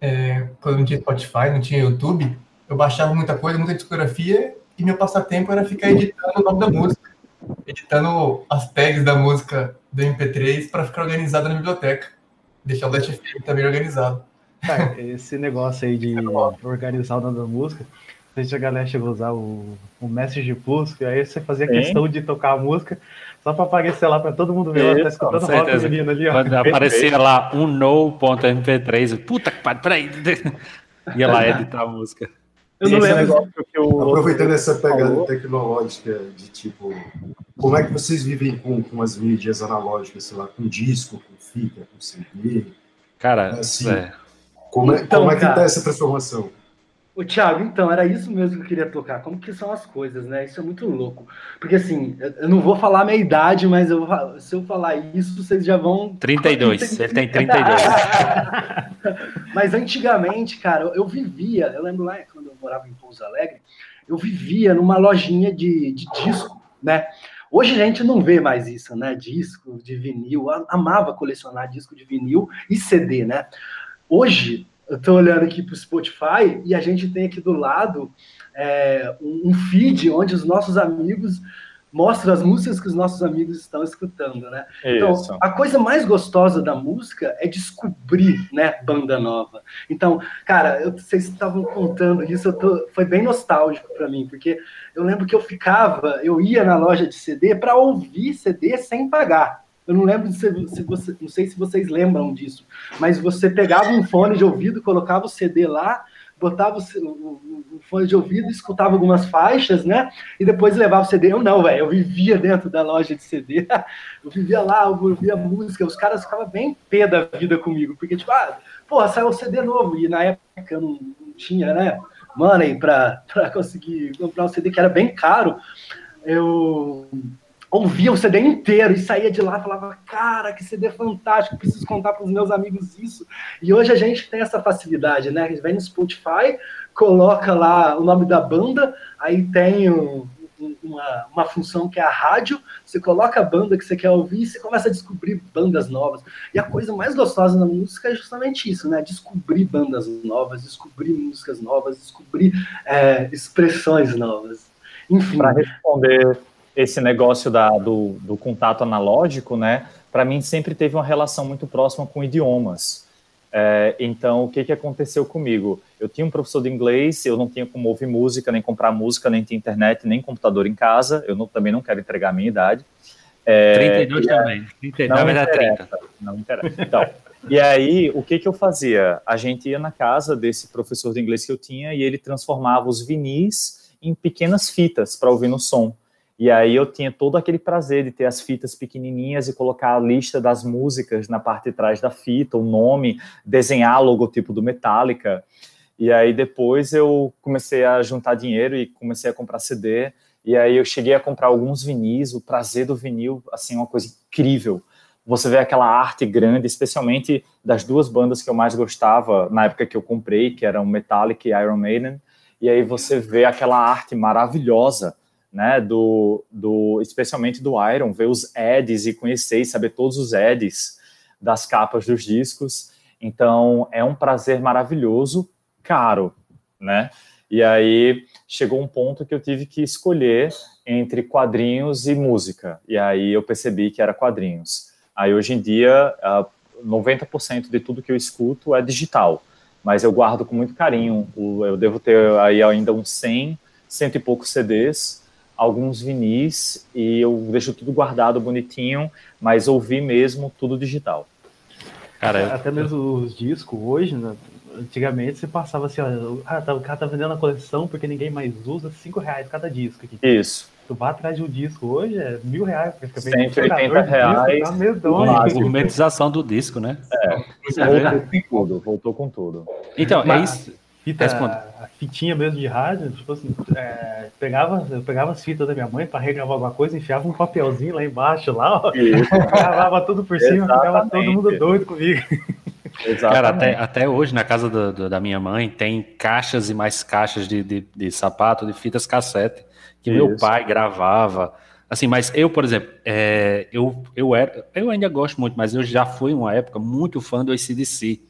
[0.00, 4.84] é, quando não tinha Spotify, não tinha YouTube, eu baixava muita coisa, muita discografia, e
[4.84, 7.10] meu passatempo era ficar editando o nome da música.
[7.66, 12.08] Editando as tags da música do MP3 para ficar organizado na biblioteca.
[12.64, 14.24] Deixar o FM também organizado.
[14.62, 16.14] Cara, esse negócio aí de
[16.62, 17.84] organizar o nome da música,
[18.34, 21.66] a gente a galera chegou a usar o, o Message Plus, que aí você fazia
[21.66, 21.72] Sim.
[21.72, 22.98] questão de tocar a música
[23.42, 26.32] só pra aparecer lá pra todo mundo ver, ó, tá escutando rock menino ali, ó.
[26.32, 30.10] Quando aparecia lá um no.mp3, puta que pariu, peraí.
[31.16, 32.28] Ia lá editar a música.
[32.78, 33.16] Eu não lembro.
[33.18, 35.24] negócio que o Aproveitando essa pegada falou.
[35.26, 36.92] tecnológica de tipo,
[37.58, 41.36] como é que vocês vivem com, com as mídias analógicas, sei lá, com disco, com
[41.38, 42.64] fita, com CD?
[43.18, 44.12] Cara, Assim, é,
[44.70, 45.54] Como é, Então, como é que cara.
[45.54, 46.50] tá essa transformação?
[47.14, 49.20] Ô, Thiago, então, era isso mesmo que eu queria tocar.
[49.20, 50.46] Como que são as coisas, né?
[50.46, 51.26] Isso é muito louco.
[51.60, 54.96] Porque, assim, eu- não vou falar a minha idade, mas eu, vou- se eu falar
[55.14, 56.16] isso, vocês já vão...
[56.20, 56.98] 32.
[57.00, 57.82] Ele tem 32.
[59.54, 63.60] Mas antigamente, cara, eu vivia, eu lembro lá quando eu morava em Pouso Alegre,
[64.08, 67.06] eu vivia numa lojinha de, de disco, né?
[67.50, 69.14] Hoje a gente não vê mais isso, né?
[69.14, 73.46] Disco de vinil, eu amava colecionar disco de vinil e CD, né?
[74.08, 78.12] Hoje, eu tô olhando aqui pro Spotify e a gente tem aqui do lado
[78.54, 81.40] é, um feed onde os nossos amigos
[81.90, 84.64] mostram as músicas que os nossos amigos estão escutando, né?
[84.82, 85.36] Então, Isso.
[85.40, 89.62] a coisa mais gostosa da música é descobrir, né, banda nova.
[89.90, 94.58] Então, cara, eu- vocês estavam contando isso, tô- foi bem nostálgico para mim, porque
[94.94, 99.10] eu lembro que eu ficava, eu ia na loja de CD para ouvir CD sem
[99.10, 99.62] pagar.
[99.92, 102.66] Eu não lembro se, se você, não sei se vocês lembram disso,
[102.98, 106.02] mas você pegava um fone de ouvido, colocava o CD lá,
[106.40, 110.10] botava o, o- o- fone de ouvido, escutava algumas faixas, né?
[110.40, 111.32] E depois levava o CD.
[111.32, 113.66] Eu não, velho, eu vivia dentro da loja de CD.
[114.24, 118.16] Eu vivia lá, eu ouvia música, os caras ficavam bem pé da vida comigo, porque,
[118.16, 118.56] tipo, ah,
[118.88, 121.98] porra, saiu um CD novo, e na época eu não, não tinha, né,
[122.36, 123.20] money pra
[123.52, 125.56] conseguir comprar um CD que era bem caro,
[126.24, 127.08] eu
[127.72, 132.12] ouvia o CD inteiro e saía de lá falava, cara, que CD fantástico, preciso contar
[132.12, 133.26] para os meus amigos isso.
[133.62, 135.44] E hoje a gente tem essa facilidade, né?
[135.44, 136.58] A gente vai no Spotify,
[136.92, 140.28] coloca lá o nome da banda, aí tem um,
[140.82, 144.42] uma, uma função que é a rádio, você coloca a banda que você quer ouvir
[144.42, 146.22] e você começa a descobrir bandas novas.
[146.52, 149.00] E a coisa mais gostosa na música é justamente isso, né?
[149.00, 152.52] Descobrir bandas novas, descobrir músicas novas, descobrir
[152.84, 154.70] é, expressões novas.
[155.08, 155.38] Enfim.
[155.38, 156.38] Para responder
[156.74, 159.86] esse negócio da, do, do contato analógico, né?
[160.10, 163.06] Para mim sempre teve uma relação muito próxima com idiomas.
[163.54, 165.80] É, então, o que, que aconteceu comigo?
[166.00, 169.28] Eu tinha um professor de inglês, eu não tinha como ouvir música, nem comprar música,
[169.28, 171.22] nem ter internet, nem computador em casa.
[171.28, 172.84] Eu não, também não quero entregar a minha idade.
[173.44, 174.66] É, 32 também.
[174.80, 175.88] 39 não é 30.
[176.20, 176.82] Não interessa.
[176.82, 177.06] Então,
[177.48, 179.20] e aí, o que, que eu fazia?
[179.26, 182.88] A gente ia na casa desse professor de inglês que eu tinha e ele transformava
[182.88, 185.94] os vinis em pequenas fitas para ouvir no som.
[186.38, 190.00] E aí eu tinha todo aquele prazer de ter as fitas pequenininhas e colocar a
[190.00, 194.62] lista das músicas na parte de trás da fita, o nome, desenhar o logotipo do
[194.62, 195.44] Metallica.
[195.98, 200.12] E aí depois eu comecei a juntar dinheiro e comecei a comprar CD.
[200.44, 204.08] E aí eu cheguei a comprar alguns vinis, o prazer do vinil, assim, uma coisa
[204.28, 204.82] incrível.
[205.24, 209.86] Você vê aquela arte grande, especialmente das duas bandas que eu mais gostava na época
[209.86, 212.20] que eu comprei, que eram Metallica e Iron Maiden.
[212.60, 215.14] E aí você vê aquela arte maravilhosa
[215.52, 220.32] né, do, do especialmente do Iron, ver os ads e conhecer e saber todos os
[220.32, 220.98] ads
[221.40, 222.92] das capas dos discos.
[223.20, 225.48] Então, é um prazer maravilhoso,
[225.82, 226.34] caro,
[226.80, 227.10] né?
[227.50, 230.54] E aí chegou um ponto que eu tive que escolher
[230.86, 232.80] entre quadrinhos e música.
[232.88, 234.90] E aí eu percebi que era quadrinhos.
[235.14, 236.14] Aí hoje em dia,
[236.82, 239.42] 90% de tudo que eu escuto é digital,
[239.84, 241.28] mas eu guardo com muito carinho.
[241.36, 245.21] Eu devo ter aí ainda uns 100, cento e poucos CDs
[245.56, 249.10] alguns vinis e eu deixo tudo guardado bonitinho,
[249.40, 251.28] mas ouvi mesmo tudo digital.
[252.20, 254.34] Cara, até mesmo os discos hoje, né?
[254.78, 258.30] Antigamente você passava assim, ó, ah, tá, o cara tá vendendo a coleção porque ninguém
[258.30, 260.18] mais usa, cinco reais cada disco aqui.
[260.22, 260.70] Isso.
[260.88, 263.54] Tu vai atrás de um disco hoje, é mil reais praticamente.
[263.54, 264.60] 180 reais.
[264.62, 266.96] Tá a gourmetização do disco, né?
[267.12, 267.36] É,
[267.76, 269.66] voltou com tudo, voltou com tudo.
[269.96, 270.74] Então, Mas, é isso.
[271.04, 275.74] Fita, a fitinha mesmo de rádio, tipo assim, é, pegava, eu pegava as fitas da
[275.74, 280.22] minha mãe para regravar alguma coisa, enfiava um papelzinho lá embaixo, lá, ó, gravava tudo
[280.22, 280.86] por cima, Exatamente.
[280.86, 282.22] ficava todo mundo doido comigo.
[283.04, 283.20] Exatamente.
[283.20, 287.02] Cara, até, até hoje, na casa do, do, da minha mãe, tem caixas e mais
[287.02, 289.64] caixas de, de, de sapato, de fitas cassete,
[290.02, 290.24] que Isso.
[290.24, 291.52] meu pai gravava.
[291.90, 295.82] Assim, mas eu, por exemplo, é, eu, eu, era, eu ainda gosto muito, mas eu
[295.82, 298.20] já fui uma época muito fã do ACDC.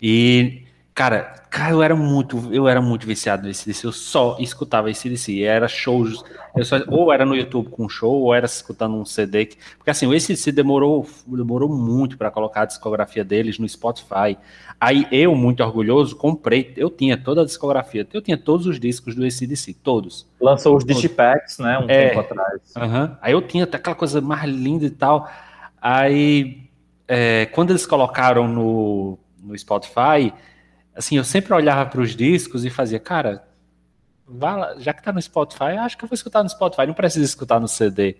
[0.00, 0.65] E
[0.96, 5.42] Cara, cara, eu era muito, eu era muito viciado no ACDC, eu só escutava ACDC,
[5.42, 6.24] era shows,
[6.62, 10.06] só, ou era no YouTube com show, ou era escutando um CD, que, porque assim,
[10.06, 14.38] o ACDC demorou, demorou muito para colocar a discografia deles no Spotify,
[14.80, 19.14] aí eu, muito orgulhoso, comprei, eu tinha toda a discografia, eu tinha todos os discos
[19.14, 20.26] do ACDC, todos.
[20.40, 22.74] Lançou os Digipacks, né, um é, tempo atrás.
[22.74, 25.28] Uh -huh, aí eu tinha até aquela coisa mais linda e tal,
[25.78, 26.70] aí,
[27.06, 30.32] é, quando eles colocaram no, no Spotify,
[30.96, 33.46] assim, eu sempre olhava para os discos e fazia, cara,
[34.26, 37.24] lá, já que tá no Spotify, acho que eu vou escutar no Spotify, não precisa
[37.24, 38.16] escutar no CD.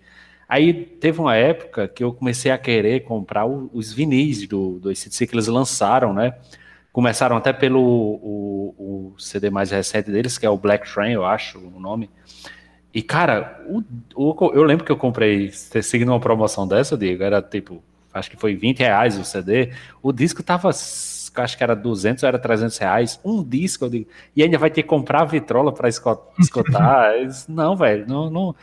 [0.47, 5.27] Aí teve uma época que eu comecei a querer comprar os vinis do, do ACDC
[5.27, 6.35] que eles lançaram, né?
[6.93, 11.25] Começaram até pelo o, o, CD mais recente deles, que é o Black Train, eu
[11.25, 12.09] acho o nome.
[12.93, 13.83] E, cara, o,
[14.15, 18.37] o, eu lembro que eu comprei, seguindo uma promoção dessa, Diego, era tipo, acho que
[18.37, 19.73] foi 20 reais o CD.
[20.01, 20.71] O disco tava
[21.41, 24.69] acho que era 200 ou era 300 reais, um disco, eu digo, e ainda vai
[24.69, 27.13] ter que comprar a vitrola para escutar.
[27.47, 28.55] não, velho, não, não,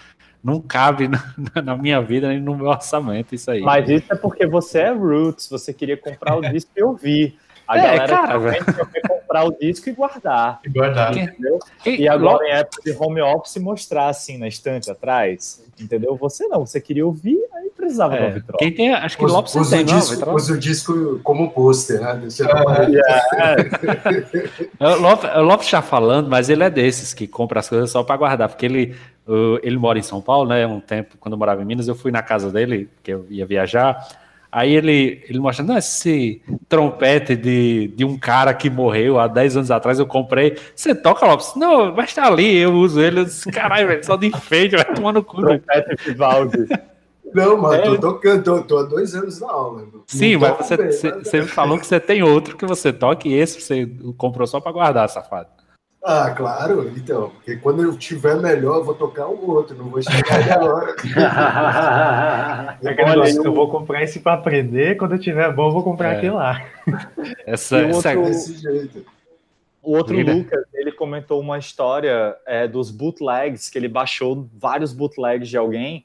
[0.43, 1.23] não cabe na,
[1.63, 3.63] na, minha vida nem no meu orçamento isso aí.
[3.63, 7.39] Mas isso é porque você é roots, você queria comprar o disco e ouvir.
[7.67, 8.53] A é, galera cara,
[8.93, 10.61] quer comprar o disco e guardar.
[10.63, 11.17] E guardar.
[11.17, 11.59] Entendeu?
[11.87, 15.65] E, agora, em época de home office, mostrar assim na estante atrás.
[15.81, 16.15] Entendeu?
[16.17, 18.31] Você não, você queria ouvir, aí precisava é.
[18.31, 18.59] vitrola.
[18.59, 22.01] Quem tem, acho que Lopes usa, tem, o disco, não, usa o disco como pôster,
[22.01, 22.19] né?
[22.21, 22.45] Deixa
[24.81, 25.39] é.
[25.39, 28.49] o Lopes está falando, mas ele é desses que compra as coisas só para guardar,
[28.49, 28.97] porque ele,
[29.63, 30.67] ele mora em São Paulo, né?
[30.67, 33.47] Um tempo, quando eu morava em Minas, eu fui na casa dele, que eu ia
[33.47, 34.07] viajar.
[34.55, 39.57] Aí ele, ele mostra, não, esse trompete de, de um cara que morreu há 10
[39.57, 40.57] anos atrás, eu comprei.
[40.77, 41.55] Você toca, Lopes?
[41.57, 43.19] Não, mas tá ali, eu uso ele.
[43.19, 45.43] Eu disse, caralho, velho, só de enfeite, vai tomar no cu.
[45.43, 46.69] Trompete Vivaldi.
[47.35, 47.83] Não, mano, é.
[47.83, 49.85] tô tocando, tô, tô, há dois anos na aula.
[50.07, 51.29] Sim, mas você, bem, você, mas...
[51.29, 54.61] você me falou que você tem outro que você toca e esse você comprou só
[54.61, 55.49] para guardar, safado.
[56.07, 60.03] Ah, claro, então, porque quando eu tiver melhor, eu vou tocar o outro, não vou
[60.03, 60.95] chegar agora.
[62.85, 66.17] é eu vou comprar esse para aprender, quando eu tiver bom, eu vou comprar é.
[66.19, 66.63] aquele lá.
[67.47, 68.15] Essa, essa...
[68.15, 69.07] Desse jeito.
[69.83, 75.49] O outro Lucas, ele comentou uma história é, dos bootlegs, que ele baixou vários bootlegs
[75.49, 76.05] de alguém,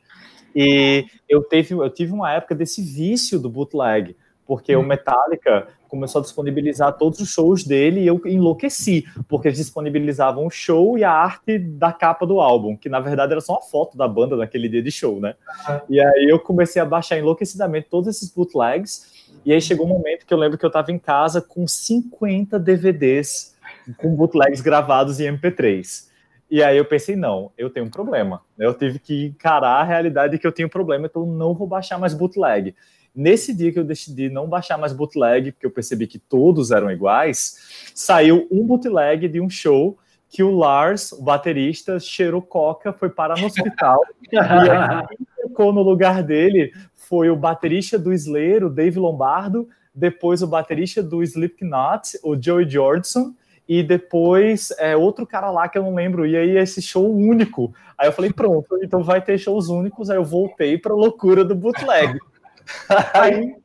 [0.55, 4.81] e eu, teve, eu tive uma época desse vício do bootleg, porque hum.
[4.81, 10.45] o Metallica começou a disponibilizar todos os shows dele e eu enlouqueci, porque eles disponibilizavam
[10.45, 13.61] o show e a arte da capa do álbum, que na verdade era só uma
[13.61, 15.35] foto da banda naquele dia de show, né?
[15.67, 15.79] Uhum.
[15.89, 20.25] E aí eu comecei a baixar enlouquecidamente todos esses bootlegs, e aí chegou um momento
[20.25, 23.57] que eu lembro que eu estava em casa com 50 DVDs
[23.97, 26.08] com bootlegs gravados em MP3.
[26.49, 28.41] E aí eu pensei, não, eu tenho um problema.
[28.57, 31.67] Eu tive que encarar a realidade de que eu tenho um problema, então não vou
[31.67, 32.75] baixar mais bootleg.
[33.15, 36.91] Nesse dia que eu decidi não baixar mais bootleg, porque eu percebi que todos eram
[36.91, 39.97] iguais, saiu um bootleg de um show
[40.27, 43.99] que o Lars, o baterista, cheirou coca, foi parar no hospital.
[44.31, 49.67] e aí, quem tocou no lugar dele foi o baterista do Slayer, o Dave Lombardo,
[49.93, 53.33] depois o baterista do Slipknot, o Joey Jordison,
[53.69, 57.71] e depois é, outro cara lá que eu não lembro, e aí esse show único.
[57.95, 61.53] Aí eu falei, pronto, então vai ter shows únicos, aí eu voltei pra loucura do
[61.53, 62.17] bootleg.
[63.13, 63.55] Aí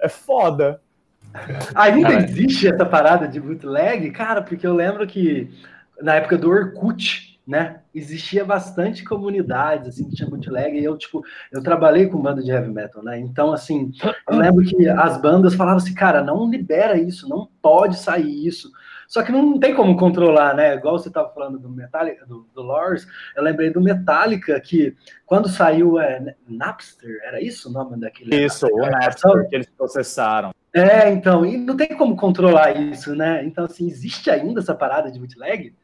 [0.00, 0.80] é foda.
[1.74, 4.10] Ainda existe essa parada de bootleg?
[4.10, 5.50] Cara, porque eu lembro que
[6.00, 11.22] na época do Orkut, né, existia bastante comunidades, assim, que tinha bootleg, e eu, tipo,
[11.52, 13.92] eu trabalhei com banda de heavy metal, né, então, assim,
[14.28, 18.70] eu lembro que as bandas falavam assim, cara, não libera isso, não pode sair isso,
[19.10, 20.76] só que não tem como controlar, né?
[20.76, 23.04] Igual você estava falando do Metallica, do, do Lars,
[23.36, 24.94] eu lembrei do Metallica, que
[25.26, 28.32] quando saiu é, Napster, era isso o nome daquele?
[28.36, 30.54] Isso, o Napster que eles processaram.
[30.72, 33.44] É, então, e não tem como controlar isso, né?
[33.44, 35.74] Então, assim, existe ainda essa parada de bootleg?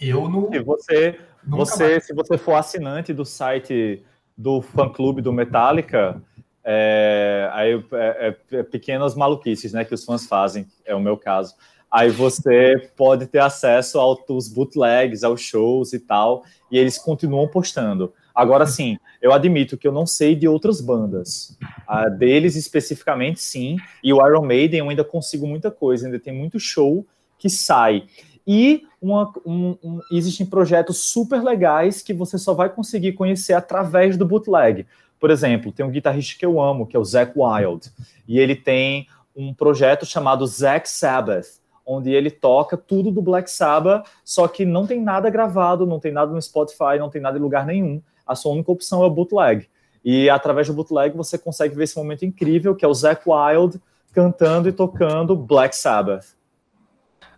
[0.00, 0.50] Eu não.
[0.50, 4.04] Se você, você se você for assinante do site
[4.36, 6.20] do fã-clube do Metallica,
[6.64, 11.16] é, aí é, é, é, pequenas maluquices, né, que os fãs fazem, é o meu
[11.16, 11.54] caso.
[11.94, 18.12] Aí você pode ter acesso aos bootlegs, aos shows e tal, e eles continuam postando.
[18.34, 21.56] Agora sim, eu admito que eu não sei de outras bandas.
[21.88, 23.76] Uh, deles especificamente, sim.
[24.02, 27.06] E o Iron Maiden eu ainda consigo muita coisa, ainda tem muito show
[27.38, 28.06] que sai.
[28.44, 34.16] E uma, um, um, existem projetos super legais que você só vai conseguir conhecer através
[34.16, 34.84] do bootleg.
[35.20, 37.88] Por exemplo, tem um guitarrista que eu amo, que é o Zack Wild,
[38.26, 44.06] e ele tem um projeto chamado Zack Sabbath, onde ele toca tudo do Black Sabbath,
[44.24, 47.42] só que não tem nada gravado, não tem nada no Spotify, não tem nada em
[47.42, 48.00] lugar nenhum.
[48.26, 49.68] A sua única opção é o bootleg.
[50.04, 53.80] E através do bootleg você consegue ver esse momento incrível, que é o Zack Wild
[54.12, 56.34] cantando e tocando Black Sabbath.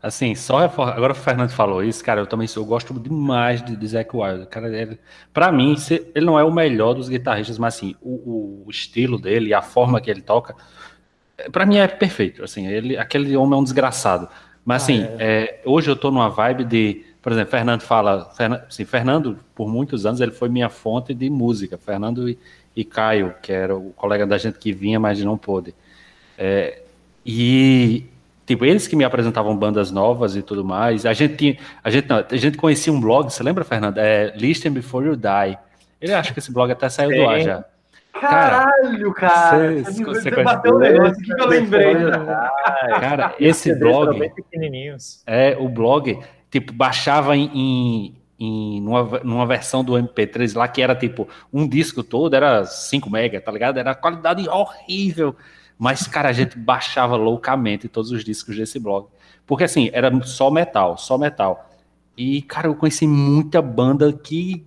[0.03, 3.87] Assim, só agora o Fernando falou isso, cara, eu também eu gosto demais de, de
[3.89, 4.47] Zack Wild.
[4.47, 5.01] Cara, ele,
[5.33, 5.75] pra mim,
[6.15, 10.01] ele não é o melhor dos guitarristas, mas assim, o, o estilo dele, a forma
[10.01, 10.55] que ele toca,
[11.53, 14.29] para mim é perfeito, assim, ele, aquele homem é um desgraçado.
[14.65, 15.43] Mas assim, ah, é.
[15.43, 19.69] É, hoje eu tô numa vibe de, por exemplo, Fernando fala, Fernando, assim, Fernando por
[19.69, 22.39] muitos anos ele foi minha fonte de música, Fernando e,
[22.75, 25.75] e Caio, que era o colega da gente que vinha, mas não pôde.
[26.37, 26.83] É,
[27.25, 28.05] e
[28.47, 31.05] tipo, eles que me apresentavam bandas novas e tudo mais.
[31.05, 33.99] A gente tinha, a gente não, a gente conhecia um blog, você lembra, Fernando?
[33.99, 35.59] É Listen Before You Die.
[36.01, 37.17] Ele acha que esse blog até saiu Sim.
[37.17, 37.65] do ar já.
[38.21, 39.83] Caralho, cara!
[39.85, 41.95] Você, você, você bateu um negócio que eu lembrei.
[43.01, 44.31] Cara, esse blog.
[45.27, 46.19] É, o blog,
[46.51, 51.69] tipo, baixava em, em, em numa, numa, versão do MP3 lá que era tipo um
[51.69, 53.79] disco todo, era 5 mega, tá ligado?
[53.79, 55.35] Era qualidade horrível.
[55.79, 59.09] Mas, cara, a gente baixava loucamente todos os discos desse blog.
[59.47, 61.71] Porque assim, era só metal, só metal.
[62.17, 64.67] E, cara, eu conheci muita banda que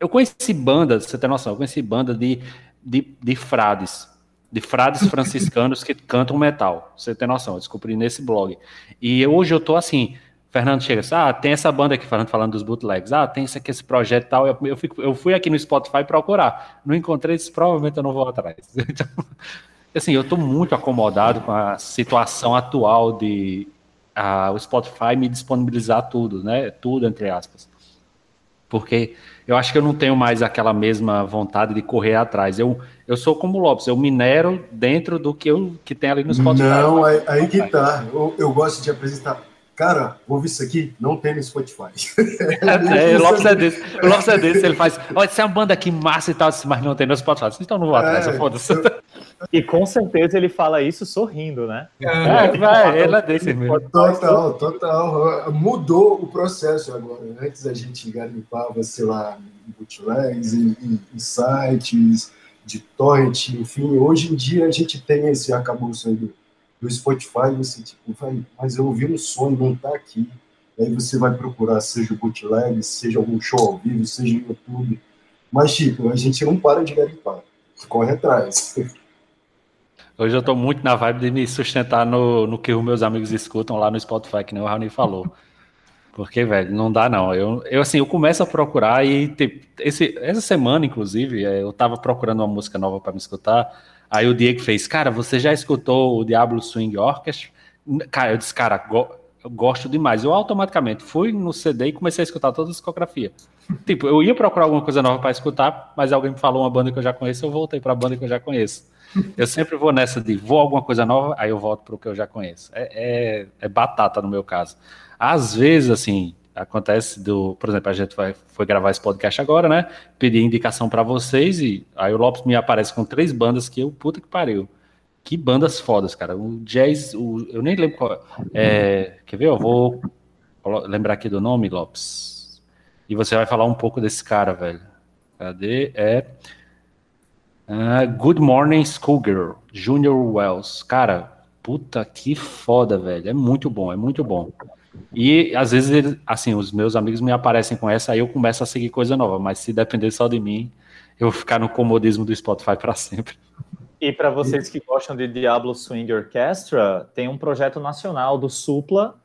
[0.00, 2.40] eu conheci banda, você tem noção, eu conheci banda de,
[2.84, 4.08] de, de frades,
[4.50, 6.92] de frades franciscanos que cantam metal.
[6.96, 8.56] Você tem noção, eu descobri nesse blog.
[9.00, 10.16] E hoje eu tô assim,
[10.50, 13.58] Fernando chega assim, ah, tem essa banda aqui, falando, falando dos bootlegs, ah, tem esse
[13.58, 14.46] aqui, esse projeto tal.
[14.46, 18.12] Eu, eu, fico, eu fui aqui no Spotify procurar, não encontrei isso, provavelmente eu não
[18.12, 18.56] vou atrás.
[19.90, 23.66] Então, assim, eu tô muito acomodado com a situação atual de
[24.14, 26.70] a, o Spotify me disponibilizar tudo, né?
[26.70, 27.68] Tudo, entre aspas.
[28.68, 29.16] Porque
[29.48, 32.58] eu acho que eu não tenho mais aquela mesma vontade de correr atrás.
[32.58, 36.22] Eu, eu sou como o Lopes, eu minero dentro do que, eu, que tem ali
[36.22, 36.64] no Spotify.
[36.64, 38.04] Não, aí, aí que tá.
[38.12, 39.47] Eu, eu gosto de apresentar.
[39.78, 41.84] Cara, ouve isso aqui, não tem no Spotify.
[42.98, 43.80] É, o Lopes é desse.
[44.02, 44.98] O Lopes é desse, ele faz.
[45.14, 47.56] Olha, essa é uma banda aqui massa e tal, mas não tem no Spotify.
[47.60, 48.74] Então não vou atrás, é, foda-se.
[49.52, 51.86] E com certeza ele fala isso sorrindo, né?
[52.00, 53.80] É, é vai, ele é desse mesmo.
[53.88, 55.52] Total, total.
[55.52, 57.20] Mudou o processo agora.
[57.40, 62.32] Antes a gente garimpava, sei lá, em bootlegs, em, em, em sites,
[62.66, 63.96] de torrent, enfim.
[63.96, 66.34] Hoje em dia a gente tem esse acabouço aí do,
[66.80, 70.28] do Spotify, você tipo, vai, mas eu ouvi um som, não tá aqui.
[70.78, 75.00] Aí você vai procurar, seja o bootleg, seja algum show ao vivo, seja no YouTube.
[75.50, 77.40] Mas, tipo, a gente não para de garimpar.
[77.88, 78.76] Corre atrás.
[80.16, 83.30] Hoje eu tô muito na vibe de me sustentar no, no que os meus amigos
[83.30, 85.32] escutam lá no Spotify, que nem o Raoni falou.
[86.12, 87.32] Porque, velho, não dá não.
[87.32, 91.72] Eu, eu assim, eu começo a procurar e tipo, esse, essa semana, inclusive, é, eu
[91.72, 93.70] tava procurando uma música nova para me escutar.
[94.10, 97.50] Aí o Diego fez, cara, você já escutou o Diablo Swing Orchestra?
[98.10, 99.08] Cara, eu disse, cara, go
[99.42, 100.24] eu gosto demais.
[100.24, 103.32] Eu automaticamente fui no CD e comecei a escutar toda a discografia.
[103.86, 106.90] tipo, eu ia procurar alguma coisa nova para escutar, mas alguém me falou uma banda
[106.90, 108.84] que eu já conheço, eu voltei para a banda que eu já conheço.
[109.36, 112.08] Eu sempre vou nessa de vou alguma coisa nova, aí eu volto para o que
[112.08, 112.70] eu já conheço.
[112.74, 114.76] É, é, é, batata no meu caso.
[115.18, 119.68] Às vezes, assim, acontece do, por exemplo, a gente vai, foi gravar esse podcast agora,
[119.68, 119.88] né?
[120.18, 123.90] Pedi indicação para vocês e aí o Lopes me aparece com três bandas que eu,
[123.90, 124.68] puta que pariu.
[125.22, 126.36] Que bandas fodas, cara.
[126.36, 128.24] O jazz, o, eu nem lembro qual.
[128.54, 129.46] É, quer ver?
[129.46, 130.00] Eu vou
[130.86, 132.62] lembrar aqui do nome, Lopes.
[133.08, 134.80] E você vai falar um pouco desse cara, velho.
[135.38, 135.92] Cadê?
[135.94, 136.26] É.
[137.68, 140.82] Uh, Good Morning Schoolgirl, Junior Wells.
[140.82, 141.30] Cara,
[141.62, 143.28] puta que foda, velho.
[143.28, 144.50] É muito bom, é muito bom.
[145.14, 148.62] E às vezes, ele, assim, os meus amigos me aparecem com essa, aí eu começo
[148.62, 149.38] a seguir coisa nova.
[149.38, 150.70] Mas se depender só de mim,
[151.18, 153.34] eu vou ficar no comodismo do Spotify para sempre.
[154.00, 159.16] E para vocês que gostam de Diablo Swing Orchestra, tem um projeto nacional do Supla,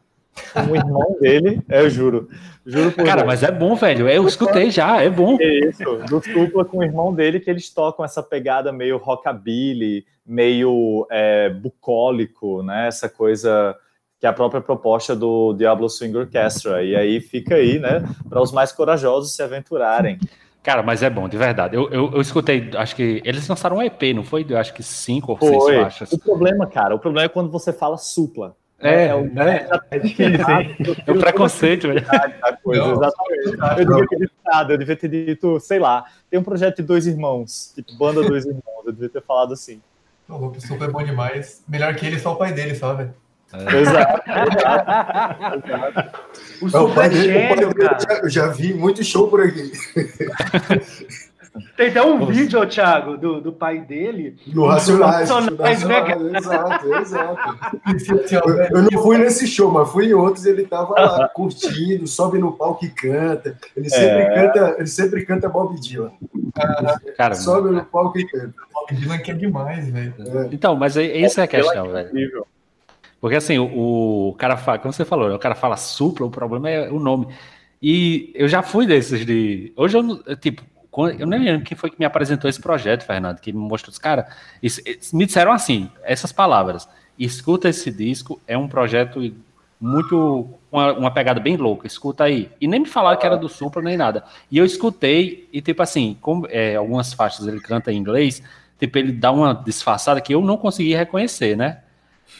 [0.51, 2.27] com o irmão dele, é, eu juro.
[2.65, 3.27] juro Cara, Deus.
[3.27, 4.09] mas é bom, velho.
[4.09, 5.37] Eu escutei já, é bom.
[5.39, 10.05] É isso, do Supla com o irmão dele, que eles tocam essa pegada meio rockabilly,
[10.25, 12.87] meio é, bucólico, né?
[12.87, 13.75] Essa coisa
[14.23, 16.81] que é a própria proposta do Diablo Swing Orchestra.
[16.81, 20.17] E aí fica aí, né, para os mais corajosos se aventurarem.
[20.63, 21.75] Cara, mas é bom, de verdade.
[21.75, 24.45] Eu, eu, eu, escutei, acho que eles lançaram um EP, não foi?
[24.47, 25.49] Eu acho que cinco ou foi.
[25.49, 26.13] seis faixas.
[26.13, 28.55] O problema, cara, o problema é quando você fala supla.
[28.79, 30.35] É, é, o, é, é, difícil,
[31.05, 31.99] é o preconceito, velho.
[31.99, 33.57] exatamente.
[33.77, 36.83] Eu devia ter dito nada, eu devia ter dito, sei lá, tem um projeto de
[36.83, 39.81] dois irmãos, tipo, banda dois irmãos, eu devia ter falado assim.
[40.29, 41.61] O Lucas Supla é bom demais.
[41.67, 43.13] Melhor que ele, só o pai dele, só, velho.
[43.53, 43.81] É.
[43.81, 44.23] Exato,
[45.67, 46.19] exato,
[46.59, 47.99] O Super Gênio, cara.
[47.99, 49.71] Já, eu já vi muito show por aqui.
[51.77, 54.37] Tem até um vídeo, Thiago, do, do pai dele.
[54.47, 55.29] No Racionais.
[55.29, 56.03] Racionais né,
[56.35, 57.57] exato, exato.
[58.31, 60.45] Eu, eu, não fui nesse show, mas fui em outros.
[60.45, 63.55] Ele tava lá curtindo, sobe no palco e canta.
[63.77, 64.33] Ele sempre é.
[64.33, 66.11] canta, ele sempre canta Bob Dylan.
[67.15, 68.53] Cara, sobe no palco e canta.
[68.73, 70.13] Bob Dylan que é demais, velho.
[70.19, 70.49] É.
[70.51, 72.47] Então, mas essa é a questão, velho.
[73.23, 76.29] Porque assim, o, o, cara fala, como você falou, né, o cara fala supla, o
[76.29, 77.29] problema é o nome.
[77.81, 79.71] E eu já fui desses de.
[79.77, 80.61] Hoje eu, tipo,
[81.17, 83.97] eu nem lembro quem foi que me apresentou esse projeto, Fernando, que me mostrou os
[83.97, 84.25] caras.
[85.13, 86.85] Me disseram assim, essas palavras.
[87.17, 89.21] Escuta esse disco, é um projeto
[89.79, 90.49] muito.
[90.69, 92.51] Uma, uma pegada bem louca, escuta aí.
[92.59, 94.25] E nem me falaram que era do Supla nem nada.
[94.51, 98.43] E eu escutei, e tipo assim, como é, algumas faixas ele canta em inglês,
[98.77, 101.82] tipo, ele dá uma disfarçada que eu não consegui reconhecer, né?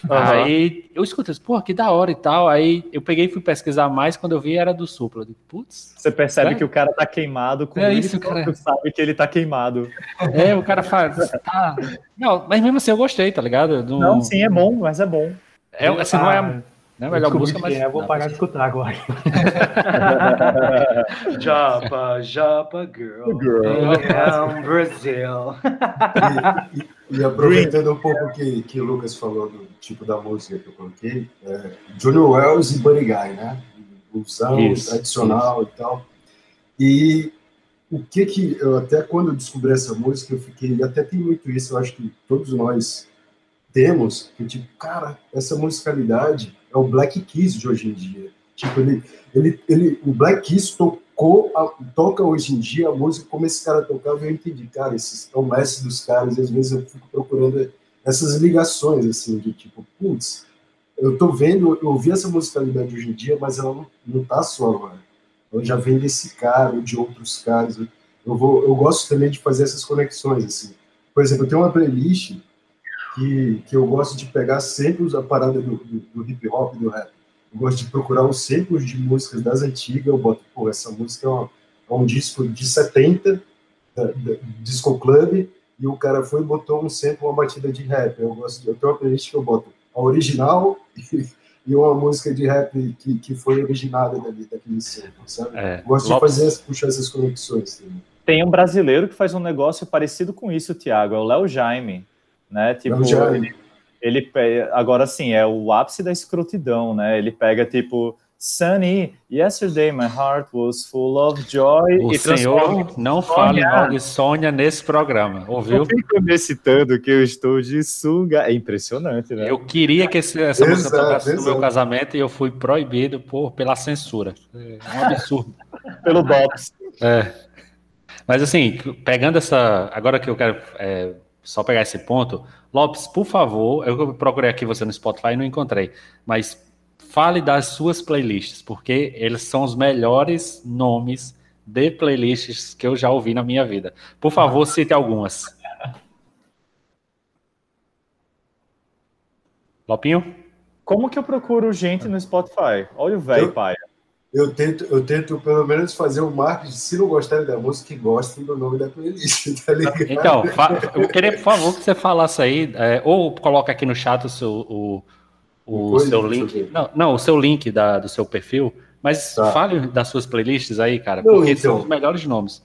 [0.10, 0.16] Uhum.
[0.18, 2.50] Aí eu escutei, pô, que da hora e tal.
[2.50, 5.26] Aí eu peguei e fui pesquisar mais, quando eu vi era do Supla.
[5.48, 5.94] Putz.
[5.98, 8.44] Você percebe que o cara tá queimado com é isso, cara.
[8.44, 9.90] Você sabe que ele tá queimado.
[10.34, 11.16] É, o cara faz.
[11.44, 11.76] Tá...
[12.18, 13.82] Não, mas mesmo assim eu gostei, tá ligado?
[13.82, 14.00] Do...
[14.00, 15.32] Não, sim, é bom, mas é bom.
[15.72, 16.64] É, assim, não é.
[17.00, 17.74] Não é a melhor música, mas.
[17.74, 18.96] É, eu vou parar de escutar agora.
[21.40, 23.40] Japa, Japa Girl.
[23.40, 23.94] Girl.
[24.00, 25.56] Yeah, Brasil.
[27.10, 30.68] E, e, aproveitando um pouco que, que o Lucas falou do tipo da música que
[30.68, 33.62] eu coloquei, é, Junior Wells e Buddy Guy, né?
[34.12, 35.72] Bluesão, tradicional isso.
[35.72, 36.06] e tal.
[36.80, 37.34] E
[37.92, 41.50] o que que eu até quando eu descobri essa música eu fiquei até tem muito
[41.52, 43.08] isso eu acho que todos nós
[43.72, 48.32] temos que tipo cara essa musicalidade é o Black Keys de hoje em dia.
[48.56, 49.04] Tipo, ele,
[49.34, 53.64] ele, ele, o Black Keys tocou, a, toca hoje em dia a música como esse
[53.64, 56.86] cara tocava, eu entendi, cara, esses é o mestre dos caras, e às vezes eu
[56.86, 57.72] fico procurando
[58.04, 60.46] essas ligações, assim, de tipo, putz,
[60.98, 64.44] eu tô vendo, eu ouvi essa musicalidade hoje em dia, mas ela não, não tá
[64.44, 65.00] só agora.
[65.52, 67.78] Ela já vem desse cara ou de outros caras.
[67.78, 70.74] Eu, vou, eu gosto também de fazer essas conexões, assim.
[71.14, 72.38] Por exemplo, eu tenho uma playlist
[73.14, 76.80] que, que eu gosto de pegar sempre a parada do, do, do hip hop e
[76.80, 77.10] do rap.
[77.54, 81.28] Eu gosto de procurar os samples de músicas das antigas, eu boto, pô, essa música
[81.28, 81.50] é, uma,
[81.90, 83.42] é um disco de 70,
[83.96, 85.48] da, da, Disco Club,
[85.80, 88.20] e o cara foi e botou um sample, uma batida de rap.
[88.20, 91.28] Eu gosto de, eu tenho uma playlist que eu boto a original e,
[91.68, 95.56] e uma música de rap que, que foi originada dali, daquele sample, sabe?
[95.56, 96.36] É, gosto Lopes...
[96.36, 98.02] de fazer, puxar essas conexões também.
[98.26, 102.06] Tem um brasileiro que faz um negócio parecido com isso, Thiago, é o Léo Jaime
[102.54, 102.74] né?
[102.76, 103.02] Tipo,
[103.36, 103.54] ele,
[104.02, 107.18] Ele pe- agora sim, é o ápice da escrotidão, né?
[107.18, 113.22] Ele pega tipo Sunny, yesterday my heart was full of joy O e senhor não
[113.22, 115.78] fale mal de Sônia nesse programa, ouviu?
[115.78, 118.44] Eu fico me citando que eu estou de sunga.
[118.44, 119.50] É impressionante, né?
[119.50, 123.22] Eu queria que esse- essa música Exato, tocasse no meu casamento e eu fui proibido
[123.22, 124.36] por, pela censura.
[124.54, 125.56] É um absurdo.
[126.04, 126.74] Pelo DOPS.
[127.02, 127.32] É.
[128.28, 129.90] Mas assim, pegando essa.
[129.94, 131.14] Agora que eu quero é,
[131.44, 135.46] só pegar esse ponto, Lopes, por favor, eu procurei aqui você no Spotify e não
[135.46, 135.92] encontrei,
[136.26, 136.60] mas
[136.98, 141.36] fale das suas playlists, porque eles são os melhores nomes
[141.66, 143.94] de playlists que eu já ouvi na minha vida.
[144.20, 145.46] Por favor, cite algumas.
[149.88, 150.36] Lopinho?
[150.86, 152.88] Como que eu procuro gente no Spotify?
[152.96, 153.76] Olha o velho, Eu- pai.
[154.34, 157.96] Eu tento, eu tento pelo menos fazer o marketing, se não gostarem da música, que
[157.96, 160.02] gostem do nome da playlist, tá ligado?
[160.10, 160.44] Então,
[160.96, 164.30] eu queria, por favor, que você falasse aí, é, ou coloca aqui no chat o
[164.30, 165.04] seu, o,
[165.68, 166.70] o Coisa, seu link.
[166.72, 168.74] Não, não, o seu link da, do seu perfil.
[169.04, 169.52] Mas Tá.
[169.52, 171.62] fale das suas playlists aí, cara, Não, porque então.
[171.74, 172.64] são os melhores nomes.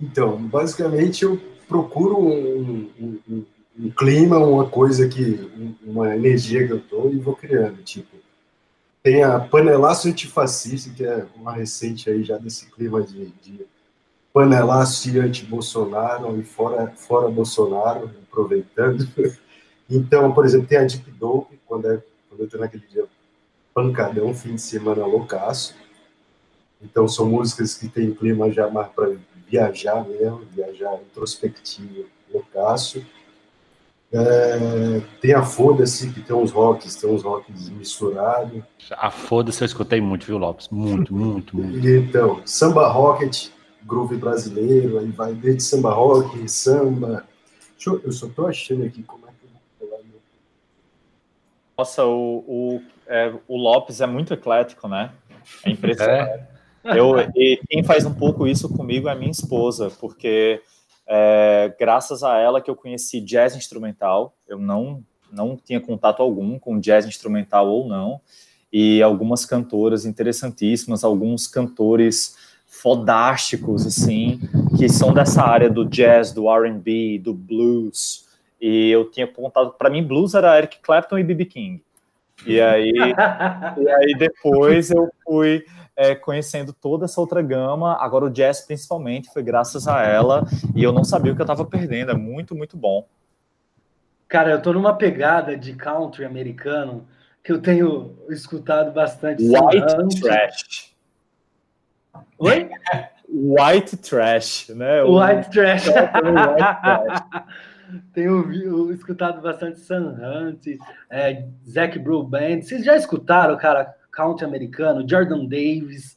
[0.00, 1.38] Então, basicamente eu
[1.68, 3.44] procuro um, um- um-
[3.78, 8.15] um clima, uma coisa que, um- uma energia que eu tô e vou criando, tipo.
[9.06, 13.64] Tem a Panelaço Antifascista, que é uma recente aí já desse clima de, de
[14.32, 19.06] panelaço e anti-Bolsonaro e fora, fora Bolsonaro, aproveitando.
[19.88, 23.04] Então, por exemplo, tem a Deep Dope, quando, é, quando eu tô naquele dia
[23.72, 25.76] pancadão, fim de semana loucaço.
[26.82, 29.14] Então, são músicas que tem clima já mais para
[29.48, 33.06] viajar mesmo, viajar introspectivo, loucaço.
[34.12, 38.62] É, tem a Foda-se, que tem uns rocks, tem uns rocks misturados.
[38.92, 40.68] A foda-se eu escutei muito, viu, Lopes?
[40.68, 41.86] Muito, muito, muito.
[41.86, 43.48] E, então, samba rocket,
[43.84, 47.26] groove brasileiro, aí vai desde samba rock, samba.
[47.74, 50.02] Deixa eu, eu só tô achando aqui como é que eu vou falar.
[50.04, 50.20] meu-
[51.76, 55.12] Nossa, o, o, é, o Lopes é muito eclético, né?
[55.64, 56.30] É impressionante.
[56.84, 60.62] É, Eu, e quem faz um pouco isso comigo é minha esposa, porque
[61.06, 65.02] é, graças a ela que eu conheci jazz instrumental, eu não,
[65.32, 68.20] não tinha contato algum com jazz instrumental ou não,
[68.72, 72.36] e algumas cantoras interessantíssimas, alguns cantores
[72.66, 74.40] fodásticos, assim,
[74.76, 78.26] que são dessa área do jazz, do R&B, do blues,
[78.60, 81.44] e eu tinha contato, para mim blues era Eric Clapton e B.B.
[81.44, 81.82] King,
[82.44, 82.92] e aí,
[83.78, 85.64] e aí depois eu fui
[85.96, 87.96] é, conhecendo toda essa outra gama.
[88.00, 90.44] Agora o jazz, principalmente, foi graças a ela.
[90.74, 92.10] E eu não sabia o que eu estava perdendo.
[92.12, 93.06] É muito, muito bom.
[94.28, 97.06] Cara, eu tô numa pegada de country americano
[97.42, 99.42] que eu tenho escutado bastante.
[99.42, 100.20] White Hunt.
[100.20, 100.94] trash.
[102.38, 102.68] Oi?
[103.28, 105.02] White trash, né?
[105.02, 105.86] O- White Trash.
[105.88, 106.00] White
[106.82, 107.22] trash.
[108.12, 110.66] Tenho ouvi- escutado bastante Sun Hunt,
[111.10, 112.62] é, Zac Bro Band.
[112.62, 116.16] Vocês já escutaram, cara, country americano, Jordan Davis,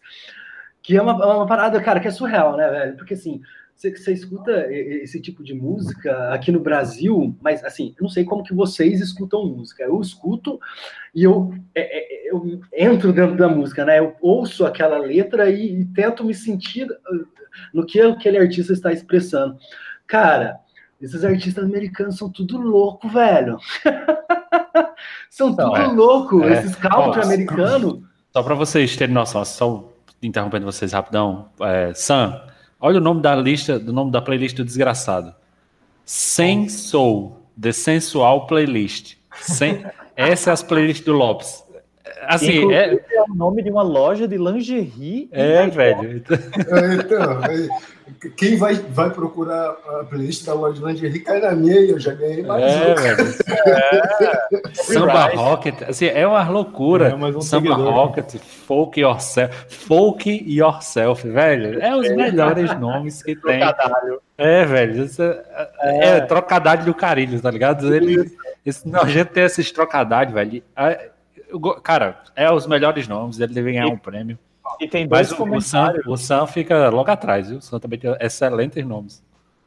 [0.81, 2.95] que é uma, é uma parada, cara, que é surreal, né, velho?
[2.95, 3.41] Porque assim,
[3.75, 8.43] você, escuta esse tipo de música aqui no Brasil, mas assim, eu não sei como
[8.43, 9.83] que vocês escutam música.
[9.83, 10.59] Eu escuto
[11.15, 13.99] e eu, é, é, eu entro dentro da música, né?
[13.99, 17.27] Eu ouço aquela letra e, e tento me sentir uh,
[17.73, 19.57] no que aquele artista está expressando.
[20.05, 20.59] Cara,
[21.01, 23.57] esses artistas americanos são tudo louco, velho.
[25.29, 25.87] são Não, tudo é.
[25.87, 26.43] louco.
[26.43, 26.59] É.
[26.59, 27.99] Esses country americanos.
[28.31, 29.89] Só para vocês terem noção, só
[30.21, 32.41] interrompendo vocês rapidão, é, Sam,
[32.79, 35.33] olha o nome da lista, do nome da playlist do desgraçado.
[36.05, 39.15] Sem Soul, The Sensual Playlist.
[39.41, 41.63] Sem, essa é as playlists do Lopes.
[42.27, 45.29] Assim, Inclusive, é, é o nome de uma loja de lingerie.
[45.31, 46.23] é velho.
[46.29, 47.69] É, Então, aí,
[48.35, 51.99] quem vai, vai procurar a playlist da loja de lingerie cai na minha e eu
[51.99, 52.95] já ganhei mais É, um.
[52.95, 53.33] velho.
[54.73, 55.27] Samba.
[55.35, 57.09] Rocket, assim, é uma loucura.
[57.09, 57.93] É, mais um Samba seguidor.
[57.93, 61.81] Rocket, Folk Yourself, Folk Yourself, velho.
[61.81, 63.59] É os melhores nomes que tem.
[63.59, 64.21] Trocadilho.
[64.37, 65.03] É, velho.
[65.05, 65.43] Isso é,
[65.81, 67.93] é, é trocadilho do carilho, tá ligado?
[67.93, 68.31] Ele,
[68.65, 70.63] esse nojento tem esses trocadilhos, velho.
[70.77, 71.09] É,
[71.49, 74.37] eu cara, é os melhores nomes, ele deve ganhar um prêmio.
[74.79, 76.07] E tem dois Mas o, o, Sam, comentários.
[76.07, 77.57] o Sam fica logo atrás, viu?
[77.57, 79.23] O Sam também tem excelentes nomes.